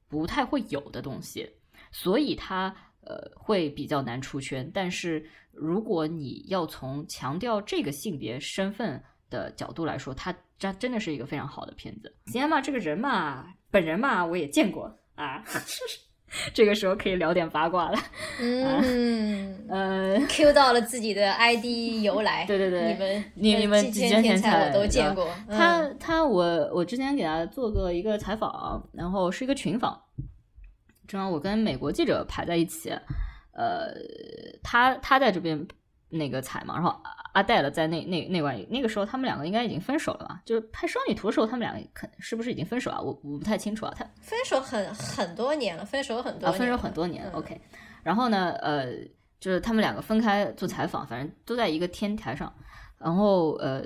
[0.08, 1.50] 不太会有的东西，
[1.92, 2.68] 所以它
[3.00, 4.70] 呃会比较难出圈。
[4.72, 12.16] 但是如果你要从强调这个性别身份的角度来说，它真真的是一个非常好的片子。
[12.28, 15.44] 行嘛，这个人嘛，本人嘛，我也见过啊。
[16.54, 17.98] 这个时候可以聊点八卦了，
[18.40, 25.28] 嗯呃， Q 到了自己的 ID 由来，对对对，你们你你们几千天才我都见过。
[25.50, 30.02] 他他我我之前给他做过一个采访，然后是一个群访，
[31.08, 32.90] 正好我跟美国记者排在一起，
[33.54, 33.94] 呃，
[34.64, 35.68] 他他在这边。
[36.12, 36.96] 那个彩嘛，然后
[37.34, 40.42] 阿黛了在那那那关那个时候，他们两个应该已经分手了吧？
[40.46, 43.00] 就是拍双女图的时候，他们两个肯是不是已经分手啊？
[43.02, 43.94] 我我不太清楚啊。
[43.98, 47.28] 他分手很很多年了，分手很多啊，分手很多年。
[47.32, 47.60] OK，
[48.04, 48.92] 然后呢，呃，
[49.40, 52.54] 就是他们两个分开做采访，反正都在一个天台上，
[52.98, 53.84] 然后呃，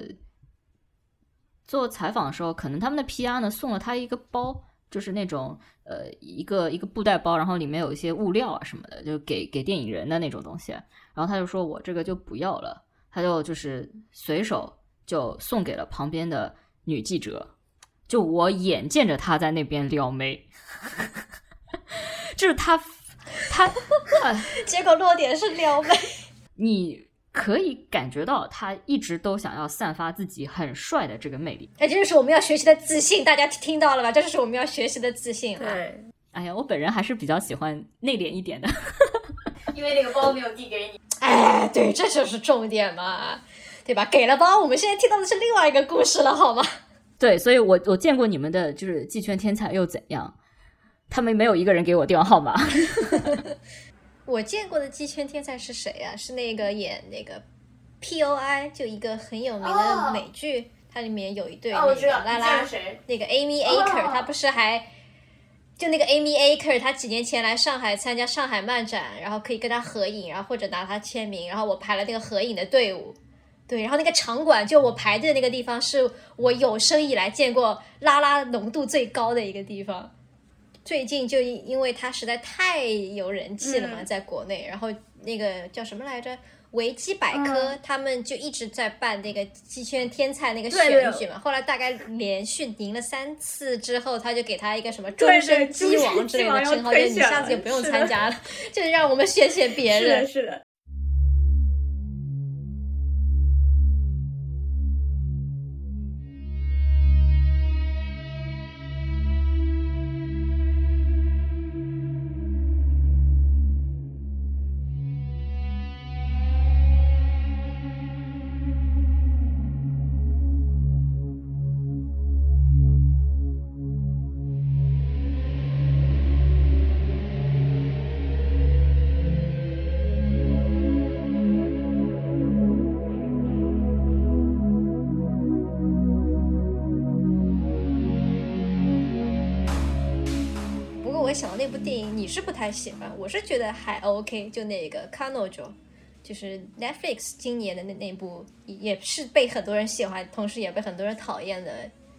[1.65, 4.61] 做采访的时候，可能他们的 PR 呢送了他一个包。
[4.91, 10.73] 就是那种呃一个一个布袋包，然后里面有一些物料啊什么的，就给给电影人的那种东西。
[11.15, 14.71] 然后他就说我这个就不要了，他就就是随手
[15.05, 17.55] 就送给了旁边的女记者。
[18.07, 20.47] 就我眼见着他在那边撩妹，
[22.37, 22.77] 就是他
[23.49, 23.71] 他，
[24.67, 25.89] 结果落点是撩妹，
[26.55, 27.05] 你。
[27.35, 34.09] 可以感觉到他一直都想要散发自己很帅的这个魅力，哎，这就是我们要学习的自信，大家听到了吧？
[34.09, 35.57] 这就是我们要学习的自信。
[35.57, 36.01] 对，
[36.31, 38.69] 哎呀，我本人还是比较喜欢内敛一点的，
[39.75, 41.01] 因为那个包没有递给你。
[41.19, 43.39] 哎，对，这就是重点嘛，
[43.83, 44.05] 对吧？
[44.05, 46.63] 给了包，我们现在听到的是另外一个故事了，好吗？
[47.17, 50.33] 对，所以我我见过你们的就是季圈天才又怎样？
[51.09, 52.55] 他们没有一个人给我电话号码。
[54.25, 56.15] 我见过的鸡圈天才是谁呀？
[56.15, 57.41] 是那个演那个
[57.99, 62.65] P O I 就一个很有名的美剧，它里面有一对那个拉拉，
[63.05, 64.83] 那个 Amy Aker，他不是还
[65.77, 73.13] 就那个 Amy Aker，他几年前来上海参加上海漫展，然后可以跟他合影，然后或者拿他签名，然后我排了那个合影的队伍，
[73.67, 80.11] 对，然后那个场馆就我排队的那个地方，是我有生以来见过拉拉浓度最高的一个地方。
[80.85, 84.87] 最近就因因为他实在太有人气了嘛，在国内，然后
[85.23, 86.37] 那个叫什么来着？
[86.75, 91.39] 维基百科他们就一直在办那个鸡圈天才那个选举嘛。
[91.39, 100.27] 后来大概连续赢了三次之后，他就给他一个什么终身鸡王之类的称号，就你下次就不用参加了， 就是让我们选选别人。
[100.27, 100.61] 是的。
[141.91, 144.49] 你是不太喜欢，我是觉得还 OK。
[144.49, 145.73] 就那个《c a n o j o
[146.23, 151.71] 就是 Netflix 今年的那那部，也是被很多人喜欢，同时也被很多人讨厌的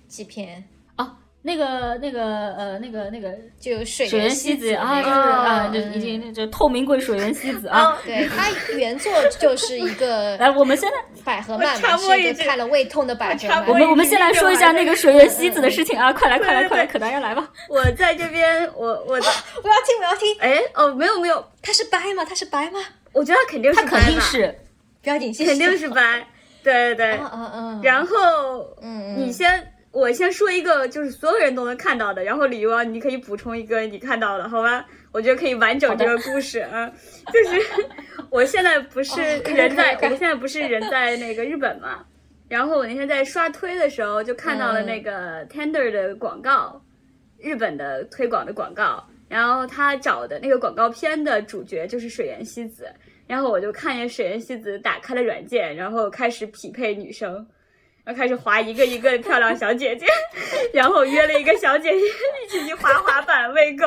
[0.06, 0.62] 几篇
[0.96, 1.10] 哦。
[1.42, 7.96] 那个、那个、呃、那个、那个，就水原希子啊，就是啊，就已经就透明柜水原希子啊。
[8.04, 10.96] 对它原作就是一个， 来，我们现在
[11.26, 13.66] 百合漫嘛，是一个看了胃痛的百合漫。
[13.66, 17.46] 我们我们先来说一下那个水月希子的事情啊，快来快来快来，可达鸭来吧。
[17.68, 20.36] 我在这边，我我我要听我要听。
[20.38, 22.24] 哎哦，没有没有，他是掰吗？
[22.24, 22.78] 他是掰吗？
[23.12, 24.54] 我觉得他肯定是他肯定是，
[25.02, 26.24] 不要紧，肯定是掰。
[26.62, 27.80] 对对对，嗯嗯嗯。
[27.82, 29.72] 然后，嗯嗯，你先。
[29.92, 34.84] 我先说一个，就是所有人都能看到的，然后李优，你可以补充一个你看到的，好吧？
[35.16, 36.92] 我觉得可以完整这个故事啊。
[37.32, 37.66] 就是
[38.28, 42.04] 我现在不是人在，我现在不是人在那个日本嘛。
[42.50, 46.84] 然后我那天在刷推的时候，就看到了那个 Tender 的广告，
[47.38, 49.02] 日本的推广的广告。
[49.26, 52.86] 然后他找的那个广告片的主角就是水原希子。
[53.26, 57.44] 然后我就看见水原希子打开了软件，然后开始匹配女生，
[58.06, 60.06] 然后开始划一个一个漂亮小姐姐，
[60.72, 63.84] 然后约了一个小姐姐一起去滑滑板喂狗。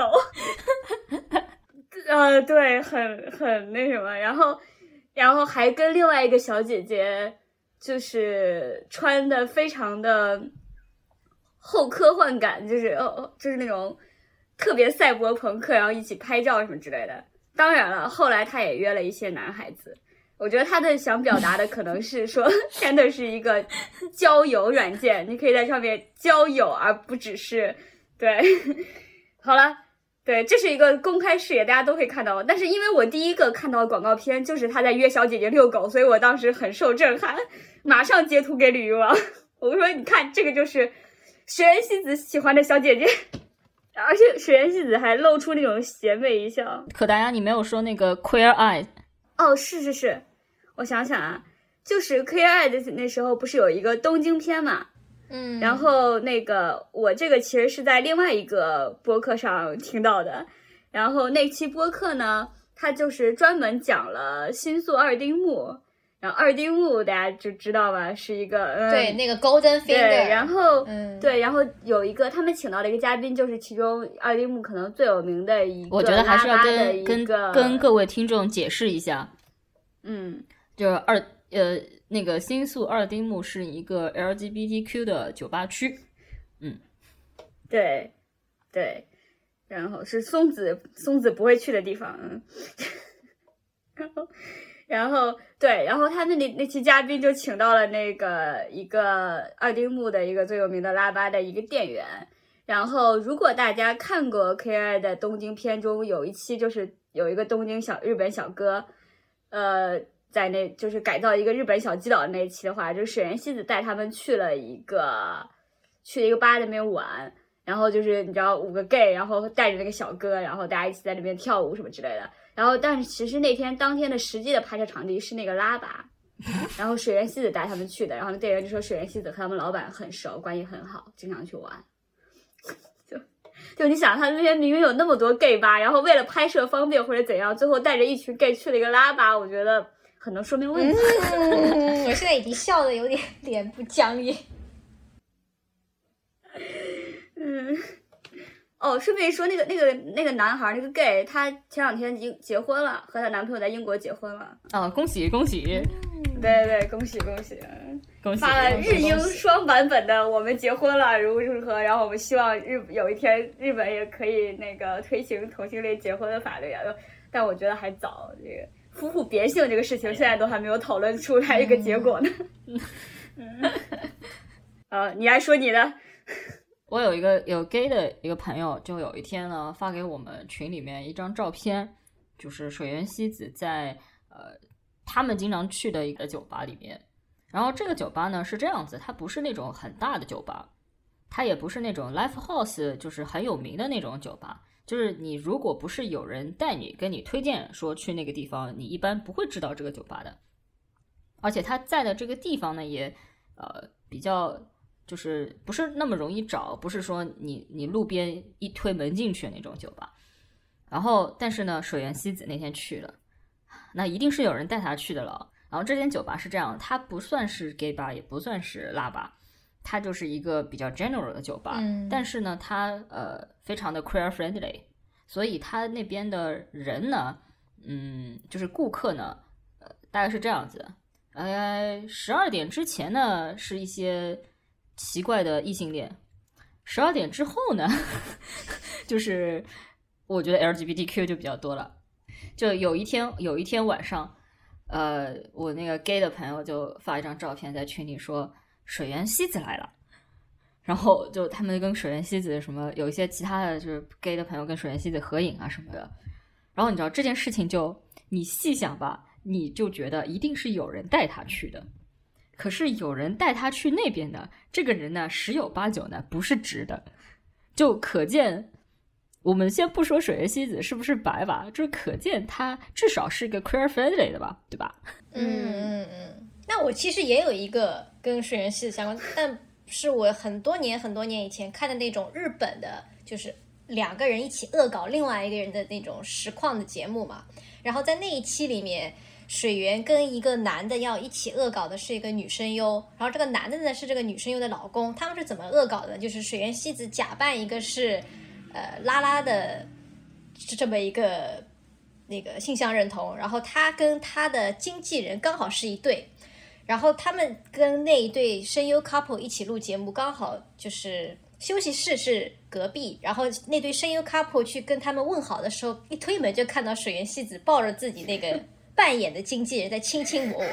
[2.06, 4.60] 呃，对，很很那什么，然后，
[5.14, 7.34] 然后还跟另外一个小姐姐，
[7.80, 10.42] 就是穿的非常的
[11.58, 13.96] 后科幻感，就是哦，就是那种
[14.58, 17.24] 特别赛博朋克，然后一起拍照什么之类的。
[17.56, 19.96] 当然了，后来他也约了一些男孩子，
[20.40, 23.64] 我觉得他的想表达的可能是说，真的是一个
[24.16, 27.76] 交友软件，你可以在上面交友，而不只是
[28.18, 28.42] 对。
[29.44, 29.76] 好了。
[30.26, 32.44] 对，这是一个公开视野，大家都可以看到。
[32.44, 37.36] 但是因为我第一个看到的广告片就是他在约小姐姐遛狗，所以我当时很受震撼，
[37.82, 39.16] 马上截图给吕玉王。
[39.58, 40.92] 我说：“你看，这个就是
[41.48, 43.08] 水原希子喜欢的小姐姐，
[43.96, 48.86] 而且水原希子还露出那种邪魅一笑。”可达鸭，你没有说那个 Queer Eye？
[49.40, 50.22] 哦，是是是，
[50.80, 51.44] 我想想啊，
[51.84, 54.88] 就是 Queer Eye 的那时候不是有一个东京篇嘛？
[55.30, 60.46] 嗯，然后那个我这个其实是在另外一个播客上听到的，
[60.90, 65.68] 然后那期播客呢，它就是专门讲了新宿二丁目，
[66.22, 71.20] 然后二丁目大家就知道吧，是一个嗯、对那个 Golden Finger，对，然后嗯。
[71.20, 79.30] 对，然后有一个他们请到了一个嘉宾，就是其中二丁目可能最有名的一个，我觉得还是要跟跟跟各位听众解释一下，
[80.04, 80.42] 嗯
[80.80, 81.18] 就二
[81.52, 81.78] 呃
[82.08, 85.94] 那个新宿二丁目是一个 LGBTQ 的酒吧区，
[86.62, 86.80] 嗯
[87.68, 88.10] 对
[88.72, 89.06] 对，
[89.68, 92.42] 然后是松子松子不会去的地方，嗯，
[93.94, 94.28] 然后
[94.88, 102.06] 然后对，然后他那里那期嘉宾就请到了那个一个二丁目的一个最有名的拉巴的一个店员。
[102.66, 108.86] 然后，如果大家看过 K I 的东京片中有一期，就是有一个东京小日本小哥，
[109.50, 110.00] 呃，
[110.32, 115.48] 在那就是改造一个日本小基岛的那一期的话，就是水原希子带他们去了一个
[116.04, 117.34] 去了一个吧那边玩，
[117.66, 122.30] 然后就是你知道五个 gay，然后带着那个小哥，然后大家一起在那边跳舞什么之类的。
[122.56, 126.04] 然后，但是其实那天当天的实际的拍摄场地是那个拉巴，
[126.78, 128.16] 然后水原希子带他们去的。
[128.16, 131.72] 然后那店员就说水原希子和他们老板很熟，关系很好，经常去玩。
[133.08, 133.18] 就
[133.78, 139.88] 就你想，他那边明明有那么多 gay 吧，然后为了拍摄方便或者怎样，最后带着一群 gay 去了一个拉吧，我觉得
[140.20, 140.98] 很能说明问题。
[141.34, 144.36] 嗯， 我现在已经笑的有点脸部僵硬。
[147.36, 147.76] 嗯，
[148.80, 154.58] 哦，顺便说，那个那个那个男孩，那个 gay，他前两天已经结婚了，和他男朋友在英国结婚了。
[154.72, 155.64] 啊，恭喜恭喜
[156.42, 157.58] 对对对，恭喜恭喜！
[158.22, 158.42] 恭喜！
[158.42, 161.82] 发了日英双版本的，我们结婚了，如如何？
[161.82, 166.82] 然后我们希望日有一天日本也可以那个推行同性恋结婚的法律啊，
[167.32, 168.32] 但我觉得还早。
[168.38, 168.68] 这个
[169.00, 172.30] 夫妇别姓这个事情，现在都还没有讨论出来一个结果呢。
[173.38, 173.62] 嗯，
[174.90, 175.94] 啊， 你来说你的。
[176.88, 181.88] 我有一个有 gay 的一个朋友，就有一天呢发给我们群里面一张照片，
[182.38, 183.98] 就是水原希子在
[184.28, 184.58] 呃
[185.06, 187.00] 他们经常去的一个酒吧里面。
[187.48, 190.68] 然后这个酒吧呢是这样子，它不是那种很大的酒吧，
[191.30, 194.62] 它也不是那种 live house，就是很有名的那种酒吧。
[194.90, 200.36] 就是你如果不是有人带你跟你推荐说去那个地方，你一般不会知道这个酒吧的。
[201.42, 203.16] 而且他在的这个地方呢，也
[203.54, 204.60] 呃比较
[205.06, 210.12] 就是不是那么容易找，不是说你你路边一推门进去那种酒吧。
[210.90, 213.14] 然后，但是呢，水原希子那天去了，
[213.94, 215.52] 那一定是有人带他去的了。
[215.70, 219.39] 然后这间酒吧是这样，它不算是 gay bar，也不算是拉吧，
[219.92, 221.78] 它就是一个比较 general 的酒吧。
[221.80, 224.80] 嗯但是呢，它呃非常的 queer friendly，
[225.26, 227.36] 所以它那边的人呢，
[227.84, 229.36] 嗯，就是顾客呢，
[229.80, 230.86] 呃，大概是这样子。
[231.34, 234.40] 呃，十二点之前呢是一些
[234.96, 236.16] 奇怪的异性恋，
[236.84, 237.88] 十二点之后呢，
[239.08, 239.66] 就是
[240.28, 241.96] 我觉得 LGBTQ 就比较多了。
[242.56, 244.36] 就有一天，有一天晚上，
[244.90, 248.54] 呃，我那个 gay 的朋友就发一张照片在群里说
[248.90, 249.88] 水原希子来了，
[250.82, 256.10] 然后就他们跟水原希子什么有一些其他的就是 gay 的朋友跟水原希子合影啊什么的，
[256.74, 257.96] 然后你知道这件事情就
[258.30, 261.86] 你细想吧，你就觉得一定是有人带他去的。
[262.58, 267.02] 可是有人带他去那边的这个人呢，十有八九呢不是直的，
[267.76, 268.72] 就可见，
[269.44, 274.96] 我们先不说水原希子是不是白吧，就是可见他至少是个 queer friendly 的吧，对吧？
[275.34, 276.49] 嗯嗯嗯。
[276.72, 283.54] 那我其实也有一个跟水原希子相关，但是我很多年很多年以前看的那种日本的，就是
[283.88, 287.44] 两个人一起恶搞另外一个人的那种实况的节目嘛。
[287.82, 289.12] 然后在那一期里面，
[289.48, 295.12] 水源跟一个男的要一起恶搞的是一个女声优，然后这个男的呢是这个女声优的老公。
[295.16, 296.20] 他们是怎么恶搞的？
[296.20, 298.24] 就是水源希子假扮一个是
[298.76, 299.84] 呃拉拉的
[300.78, 301.64] 这么一个
[302.28, 306.30] 那个性向认同，然后他跟他的经纪人刚好是一对。
[306.90, 313.20] 然后他们跟那一对声优 couple 一起录节目，刚好就是休息室是隔壁。
[313.22, 318.60] 然后那对声优 couple 去跟他们问好的时候，一推门就看到水原希子抱着自己那个
[318.96, 320.66] 扮演的经纪人在卿卿我我。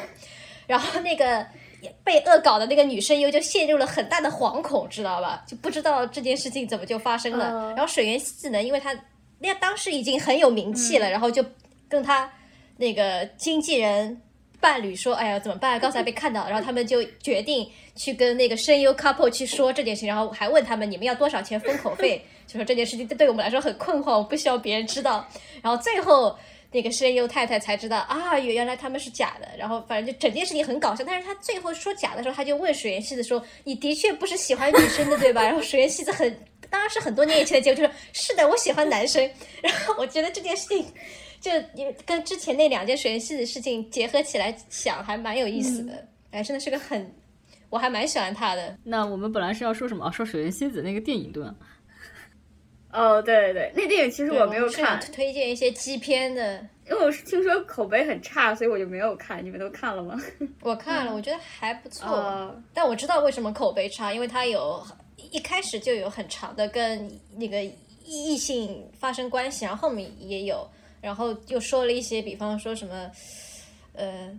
[0.67, 1.47] 然后那个
[2.03, 5.45] 被恶搞的那个女声优就陷入了很大的惶恐，知道吧？
[5.47, 7.75] 就不知道这件事情怎么就发生了。
[7.77, 8.99] 然后水原希子呢，因为她
[9.41, 11.45] 那当时已经很有名气了，然后就
[11.91, 12.33] 跟他
[12.79, 14.23] 那个经纪人。
[14.67, 15.79] 伴侣说：“哎呀，怎么办？
[15.79, 25.25] 刚才被看到。”然后他们就决定去跟那个声优 couple 去说这件事，然后还问他们：“你们要多少钱封口费？” 就说这件事情对我们来说很困惑，我不希望别人知道。
[25.63, 26.37] 然后最后
[26.73, 29.49] 那个声优太太才知道啊，原来他们是假的。
[29.57, 31.05] 然后反正就整件事情很搞笑。
[31.07, 36.29] 但是他最后说假的时候，他就问水原希子说：“你的确不是喜欢女生的对吧？” 然后水原希子很
[36.69, 39.31] 当然是很多年以前的结果，就说：“是的，我喜欢男生。”
[39.63, 40.85] 然后我觉得这件事情。
[41.47, 46.05] 就因为跟之前那两件水原希的事情结合起来想，还蛮有意思的。
[46.33, 47.15] 哎，真的是个很，
[47.71, 48.77] 我还蛮喜欢他的。
[48.83, 50.11] 那我们本来是要说什么？
[50.11, 51.55] 说水原希子那个电影对吧？
[52.93, 55.01] 哦，对对对，那电影其实我没有看。
[55.13, 56.59] 推荐一些基片的，
[56.91, 59.45] 因为我是听说口碑很差，所以我就没有看。
[59.45, 60.21] 你们都看了吗？
[60.63, 62.61] 我看了， 我觉得还不错。
[62.75, 64.85] 但我知道为什么口碑差，因为它有
[65.31, 67.63] 一开始就有很长的跟那个
[68.05, 70.69] 异性发生关系，然后后面也有。
[71.07, 73.09] 然后又说了一些，比方说什么，
[73.93, 74.37] 呃，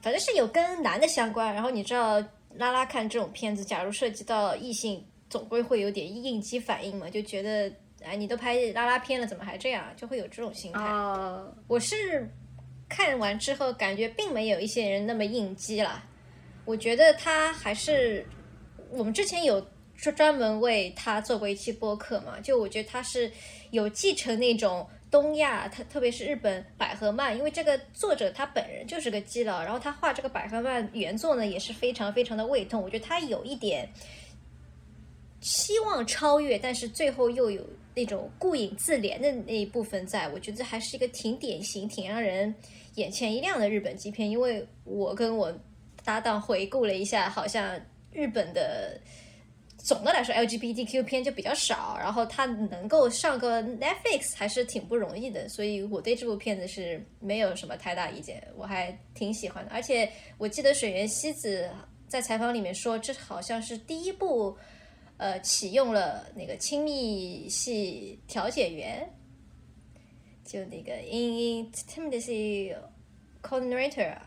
[0.00, 1.52] 反正是有跟男的相关。
[1.52, 2.18] 然后你知道，
[2.54, 7.70] 拉拉看这种片子，假如涉及到异性，总归会有点应激反应嘛，就觉得，
[8.02, 9.84] 哎，你都拍拉拉片了，怎么还这样？
[9.98, 10.80] 就会有这种心态。
[11.66, 12.26] 我是
[12.88, 16.02] 看完之后，感觉并没有一些人那么应激了。
[16.64, 18.24] 我觉得他还是，
[18.88, 19.60] 我们之前有
[19.94, 23.30] 专专门为他做过一期播客嘛，就我觉得他是
[23.72, 24.88] 有继承那种。
[25.10, 32.82] 东亚，他特别是日本百合漫，因为这个作者他本人就是个基佬，然后他画这个百合漫原作呢也是非常非常的胃痛。
[32.82, 33.88] 我觉得他有一点
[35.40, 42.54] 希望超越，但是最后又有那种顾影自怜的那一部分，在我觉得还是一个挺典型、挺让人
[42.96, 44.28] 眼前一亮的日本基片。
[44.30, 45.52] 因为我跟我
[46.04, 47.80] 搭档回顾了一下，好像
[48.12, 49.00] 日本的。
[49.88, 59.70] 总的来说，LGBTQ 片就比较少，然后它能够上个 Netflix 还是挺不容易的，所以我对这部片子是没有什么太大意见，我还挺喜欢的。
[59.70, 61.70] 而且我记得水原希子
[62.06, 64.54] 在采访里面说，这好像是第一部
[65.16, 69.08] 呃启用了那个亲密系调解员，
[70.44, 72.76] 就那个 in intimacy
[73.42, 74.18] Coordinator，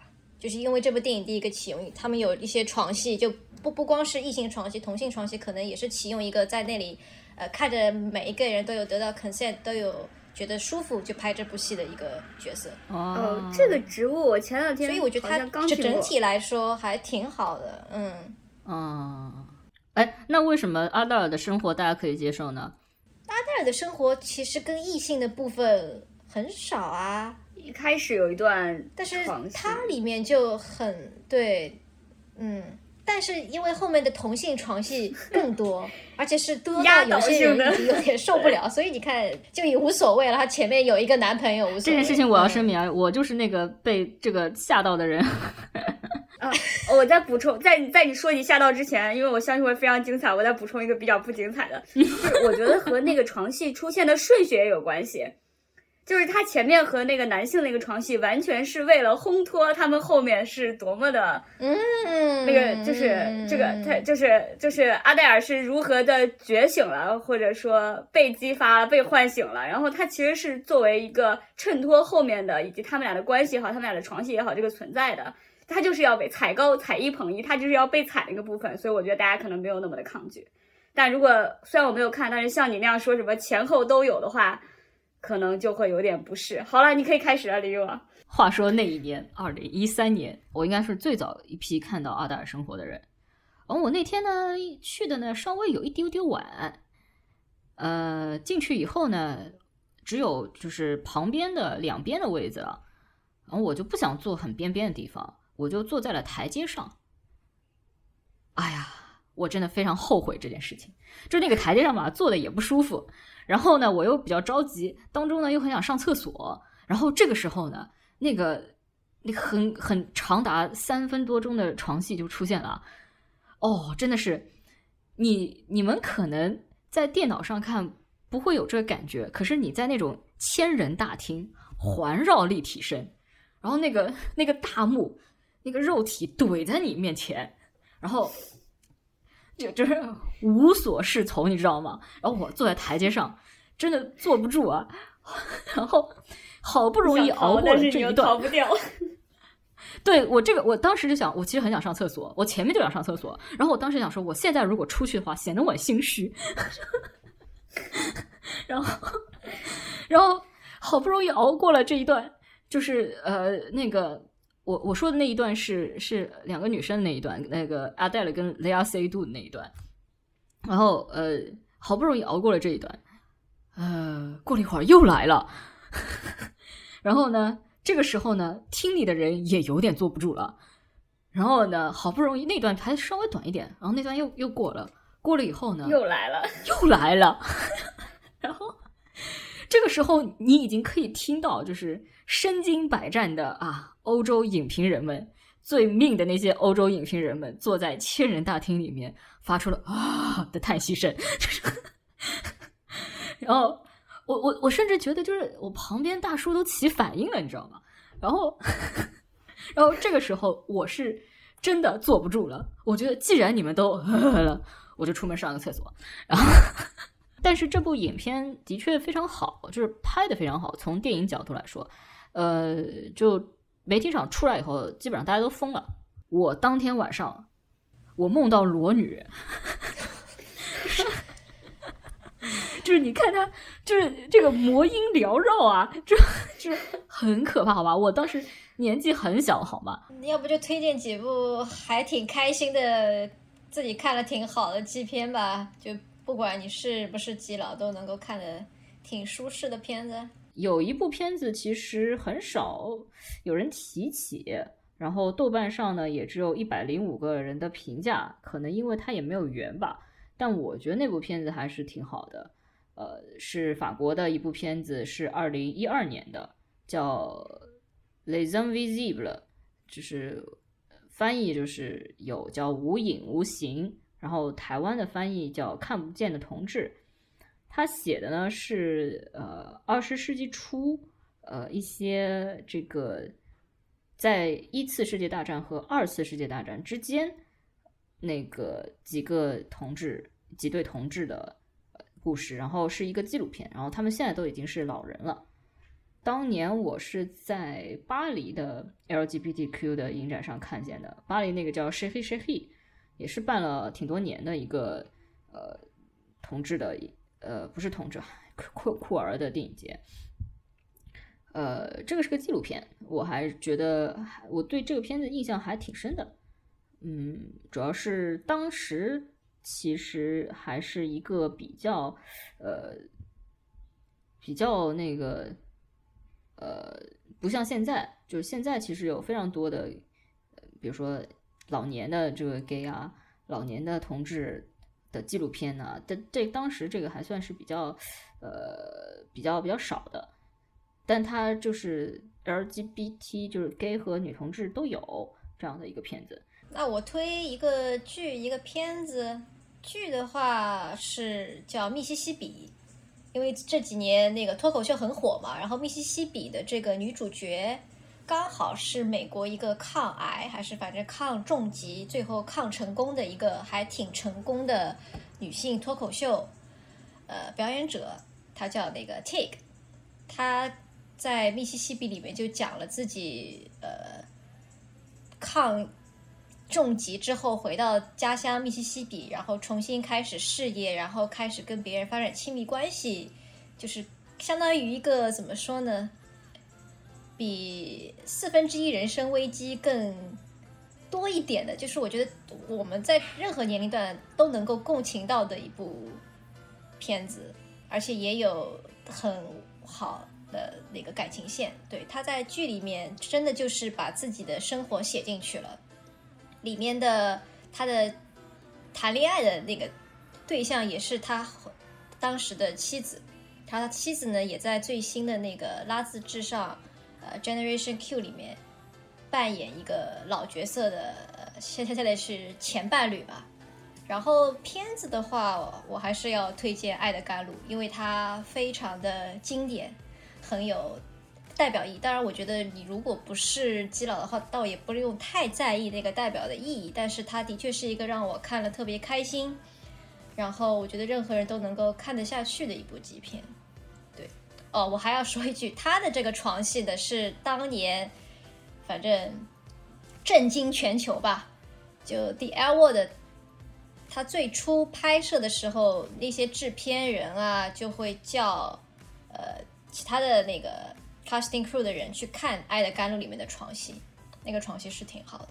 [0.41, 3.33] 就是因为这部电影第一个启用，他们有一些床戏就。
[3.61, 6.97] 不不光是异性床戏，同性床戏可能也是启用一个在那里，
[7.35, 9.93] 呃，看着每一个人都有得到 consent，都有
[10.33, 12.71] 觉得舒服就拍这部戏的一个角色。
[12.87, 15.37] 哦，这个职务我前两天所以我觉得他
[15.67, 17.87] 这整体来说还挺好的。
[17.91, 18.35] 嗯，
[18.65, 19.45] 嗯，
[19.93, 22.73] 哎，那为什么阿黛尔的生活大家可以接受呢？
[23.27, 27.37] 阿黛尔的生活其实跟异性的部分很少啊。
[27.63, 29.17] 一开始有一段，但是
[29.53, 31.71] 它里面就很对，
[32.37, 32.61] 嗯。
[33.03, 40.37] 但是因为后面的同性床戏更多，而且是多到有些人已经有点受不了，所以你看就也无所谓了。
[40.37, 45.19] 他前面有一个男朋友，无这件事情我要声明啊，我就是那个被这个吓到的人。
[46.39, 46.51] 啊，
[46.95, 55.25] 我再补充，在在你说你吓到之前，因为我相信会非常精彩，我再补充一个比较不精彩的，就是我觉得和那个床戏出现的顺序也有关系。
[56.03, 61.77] 就是他前面和那个男性那个床戏，完全是为了烘托他们后面是多么的，嗯，
[62.45, 69.65] 那个就是这个他就是就是阿黛尔是如何的觉醒了，或者说被激发、被唤醒了。
[69.65, 75.31] 然后他其实是作为一个衬托后面的，以及他们俩的关系也好，他们俩的床戏也好，这个存在的，
[75.67, 78.75] 他就是要被踩高、踩一捧一，他就是要被踩那个部分。
[78.75, 80.45] 所以我觉得大家可能没有那么的抗拒。
[80.93, 81.29] 但如果
[81.63, 84.59] 虽然我没有看，但是像你那样说什么前后都有的话。
[85.21, 86.61] 可能就会有点不适。
[86.63, 88.01] 好了，你可以开始了，李玉王。
[88.25, 93.01] 话说那一年，二零一三年，我应该是最早一批看到阿黛尔生活的人。
[93.67, 94.29] 而我那天呢
[94.81, 96.81] 去的呢稍微有一丢丢晚，
[97.75, 99.45] 呃，进去以后呢，
[100.03, 102.81] 只有就是旁边的两边的位子了，
[103.45, 106.97] 然后我就不想坐很边边的地方，我就坐在了台阶上。
[108.55, 108.97] 哎呀！
[109.33, 110.93] 我真的非常后悔这件事情。
[111.29, 113.09] 就那个台阶上吧，坐的也不舒服，
[113.45, 117.87] 然后呢，我又比较着急，当中呢又很想上厕所，然后这个时候呢，
[118.17, 118.63] 那个
[119.21, 122.81] 那个很很长达三分多钟的床戏就出现了。
[123.59, 124.43] 哦，真的是，
[125.15, 126.57] 你你们可能
[126.89, 127.87] 在电脑上看
[128.29, 132.97] 不会有这个感觉，可是你在那种千人大厅环绕立体声，
[133.59, 135.19] 然后那个那个大幕，
[135.61, 137.53] 那个肉体怼在你面前，
[137.99, 138.31] 然后
[139.61, 140.01] 就就是
[140.41, 141.99] 无所适从，你知道吗？
[142.21, 143.37] 然后我坐在台阶上，
[143.77, 144.87] 真的坐不住啊，
[145.75, 146.09] 然后
[146.61, 148.67] 好不容易熬过了这一段，逃不掉。
[150.03, 156.33] 对我这个，我当时就想，我其实很想上厕所，我前面就想上厕所，然后我当时想说，我现在如果出去的话，显得我很心虚，
[158.67, 159.09] 然后，
[160.07, 160.41] 然后
[160.79, 162.31] 好不容易熬过了这一段，
[162.69, 164.21] 就是呃，那个
[164.63, 169.71] 我我说的那一段是是两个女生的那一段，那个阿黛尔跟雷亚塞杜的那一段，
[170.67, 171.39] 然后呃，
[171.77, 172.99] 好不容易熬过了这一段，
[173.75, 175.47] 呃，过了一会儿又来了，
[177.01, 177.57] 然后呢？
[177.83, 180.55] 这个时候呢，厅里的人也有点坐不住了。
[181.31, 184.87] 然后呢，好不容易那段还稍微短一点，然后那段又又过了。
[185.19, 187.39] 过了以后呢，又来了，又来了。
[188.39, 188.71] 然后
[189.67, 191.99] 这个时候，你已经可以听到，就是
[192.31, 195.27] 身经百战的啊，欧洲影评人们
[195.61, 199.13] 最命的那些欧洲影评人们，坐在千人大厅里面，
[199.43, 201.13] 发出了啊的叹息声。
[203.39, 203.77] 然后。
[204.27, 207.81] 我我我甚至觉得，就是我旁边大叔都起反应了，你知道吗？
[208.21, 208.57] 然后，
[209.75, 211.19] 然后这个时候我是
[211.59, 212.65] 真的坐不住了。
[212.85, 214.61] 我觉得既然你们都 了，
[214.95, 215.85] 我就出门上个厕所。
[216.27, 216.45] 然后，
[217.41, 220.73] 但是这部影片的确非常好，就是拍的非常好。
[220.77, 221.85] 从电影角度来说，
[222.33, 222.77] 呃，
[223.15, 223.41] 就
[223.83, 225.85] 媒体场出来以后，基本上大家都疯了。
[226.29, 227.45] 我当天晚上，
[228.15, 229.23] 我梦到裸女。
[232.83, 233.49] 就是你看他，
[233.85, 236.15] 就是这个魔音缭绕啊，这
[236.57, 236.75] 这
[237.07, 237.95] 很可怕，好吧？
[237.95, 238.43] 我当时
[238.77, 240.01] 年纪很小，好吗？
[240.23, 243.29] 要不就推荐几部还挺开心的，
[243.69, 245.67] 自己看了挺好的基片吧？
[245.79, 248.65] 就不管你是不是基佬，都能够看的
[249.03, 250.29] 挺舒适的片子。
[250.53, 252.89] 有一部片子其实很少
[253.43, 254.45] 有人提起，
[254.97, 259.99] 然后豆瓣上呢也只有一百零五个人的评价，可能因为它也没有缘吧。
[260.37, 262.51] 但我觉得那部片子还是挺好的。
[262.95, 266.53] 呃，是法国的一部片子，是二零一二年的，
[266.85, 267.29] 叫
[268.29, 269.23] 《Les Invisibles》，
[269.87, 270.43] 就是
[271.09, 276.91] 翻译就是有叫无影无形，然后台湾的翻译叫看不见的同志。
[277.73, 280.99] 他写的呢是呃二十世纪初
[281.43, 283.25] 呃一些这个
[284.17, 287.33] 在一次世界大战和二次世界大战之间
[288.19, 291.57] 那个几个同志几对同志的。
[292.23, 295.43] 故事，然后是一个纪录片，然后他们现在都已经是老人了。
[296.21, 302.71] 当年我是在巴黎的 LGBTQ 的影展上看见的，巴黎那个叫 s h e h i s h e h i
[303.17, 305.03] 也是办了挺多年的一个
[305.51, 305.75] 呃
[306.43, 306.95] 同志的
[307.41, 308.21] 呃不是同志
[308.55, 309.99] 酷酷儿的电影节。
[311.53, 314.17] 呃，这个是个纪录片，我还觉得
[314.49, 316.37] 我对这个片子印象还挺深的。
[317.01, 319.27] 嗯，主要是当时。
[319.63, 322.17] 其实还是一个比较，
[322.57, 322.97] 呃，
[324.39, 325.55] 比较那个，
[326.55, 326.99] 呃，
[327.39, 329.87] 不像现在，就是现在其实有非常多的，
[330.81, 331.23] 比如说
[331.67, 333.13] 老年的这个 gay 啊，
[333.45, 334.70] 老年的同志
[335.11, 337.95] 的纪录片呢，但这当时这个还算是比较，
[338.39, 340.27] 呃，比较比较少的，
[341.05, 346.41] 但它就是 LGBT，就是 gay 和女同志都有这样的一个片子。
[346.69, 349.41] 那我推一个剧，一个片子。
[349.83, 352.69] 剧的话是叫《密西西比》，
[353.33, 355.57] 因为这几年那个脱口秀很火嘛。
[355.57, 357.79] 然后《密西西比》的这个女主角
[358.25, 364.95] 刚好是美国一个抗癌还是反正抗重疾，最后抗成功的一个还挺成功的
[365.39, 366.47] 女性脱口秀
[367.27, 368.15] 呃表演者，
[368.55, 369.51] 她叫那个 Tig，
[370.27, 370.71] 她
[371.17, 374.23] 在《密西西比》里面就讲了自己呃
[375.39, 375.87] 抗。
[376.69, 383.29] 重疾之后回到家乡密西西比，然后重新开始事业，然后开始跟别人发展亲密关系，
[383.77, 384.05] 就是
[384.39, 386.09] 相当于一个怎么说呢？
[387.41, 390.13] 比四分之一人生危机更
[391.09, 392.31] 多一点的，就是我觉得
[392.67, 396.07] 我们在任何年龄段都能够共情到的一部
[396.99, 397.51] 片子，
[397.89, 398.79] 而且也有
[399.09, 399.43] 很
[399.83, 401.71] 好的那个感情线。
[401.89, 405.79] 对，他在剧里面真的就是把自己的生活写进去了。
[406.61, 407.41] 里面的
[407.73, 408.13] 他的
[408.93, 409.89] 谈恋爱的那个
[410.45, 411.47] 对象也是他
[412.19, 413.19] 当时的妻子，
[413.65, 416.79] 他的妻子呢也在最新的那个《拉字至上》
[417.21, 418.57] 呃《Generation Q》里面
[419.29, 421.15] 扮演一个老角色的，
[421.59, 423.45] 现在现在是前伴侣吧。
[424.07, 429.93] 然后片子的话，我还是要推荐《爱的甘露》，因为它非常的经典，
[430.41, 430.99] 很有
[431.55, 431.97] 代表意义。
[431.99, 436.91] 当然，我觉得你如果不是基佬的话，倒也不用太在意那个代表的意义。
[436.93, 439.57] 但是它的确是一个让我看了特别开心，
[440.35, 443.41] 然后我觉得任何人都能够看得下去的一部极片。
[444.71, 448.09] 哦，我还要说一句，他的这个床戏的是当年，
[448.87, 449.47] 反正
[450.23, 451.47] 震惊全球吧，
[452.05, 452.97] 就《The L Word》。
[454.09, 458.77] 他最初拍摄的时候，那些制片人啊就会叫，
[459.33, 459.55] 呃，
[459.89, 460.93] 其他的那个
[461.25, 464.01] casting crew 的人去看《爱的甘露》里面的床戏，
[464.43, 465.47] 那个床戏是挺好的。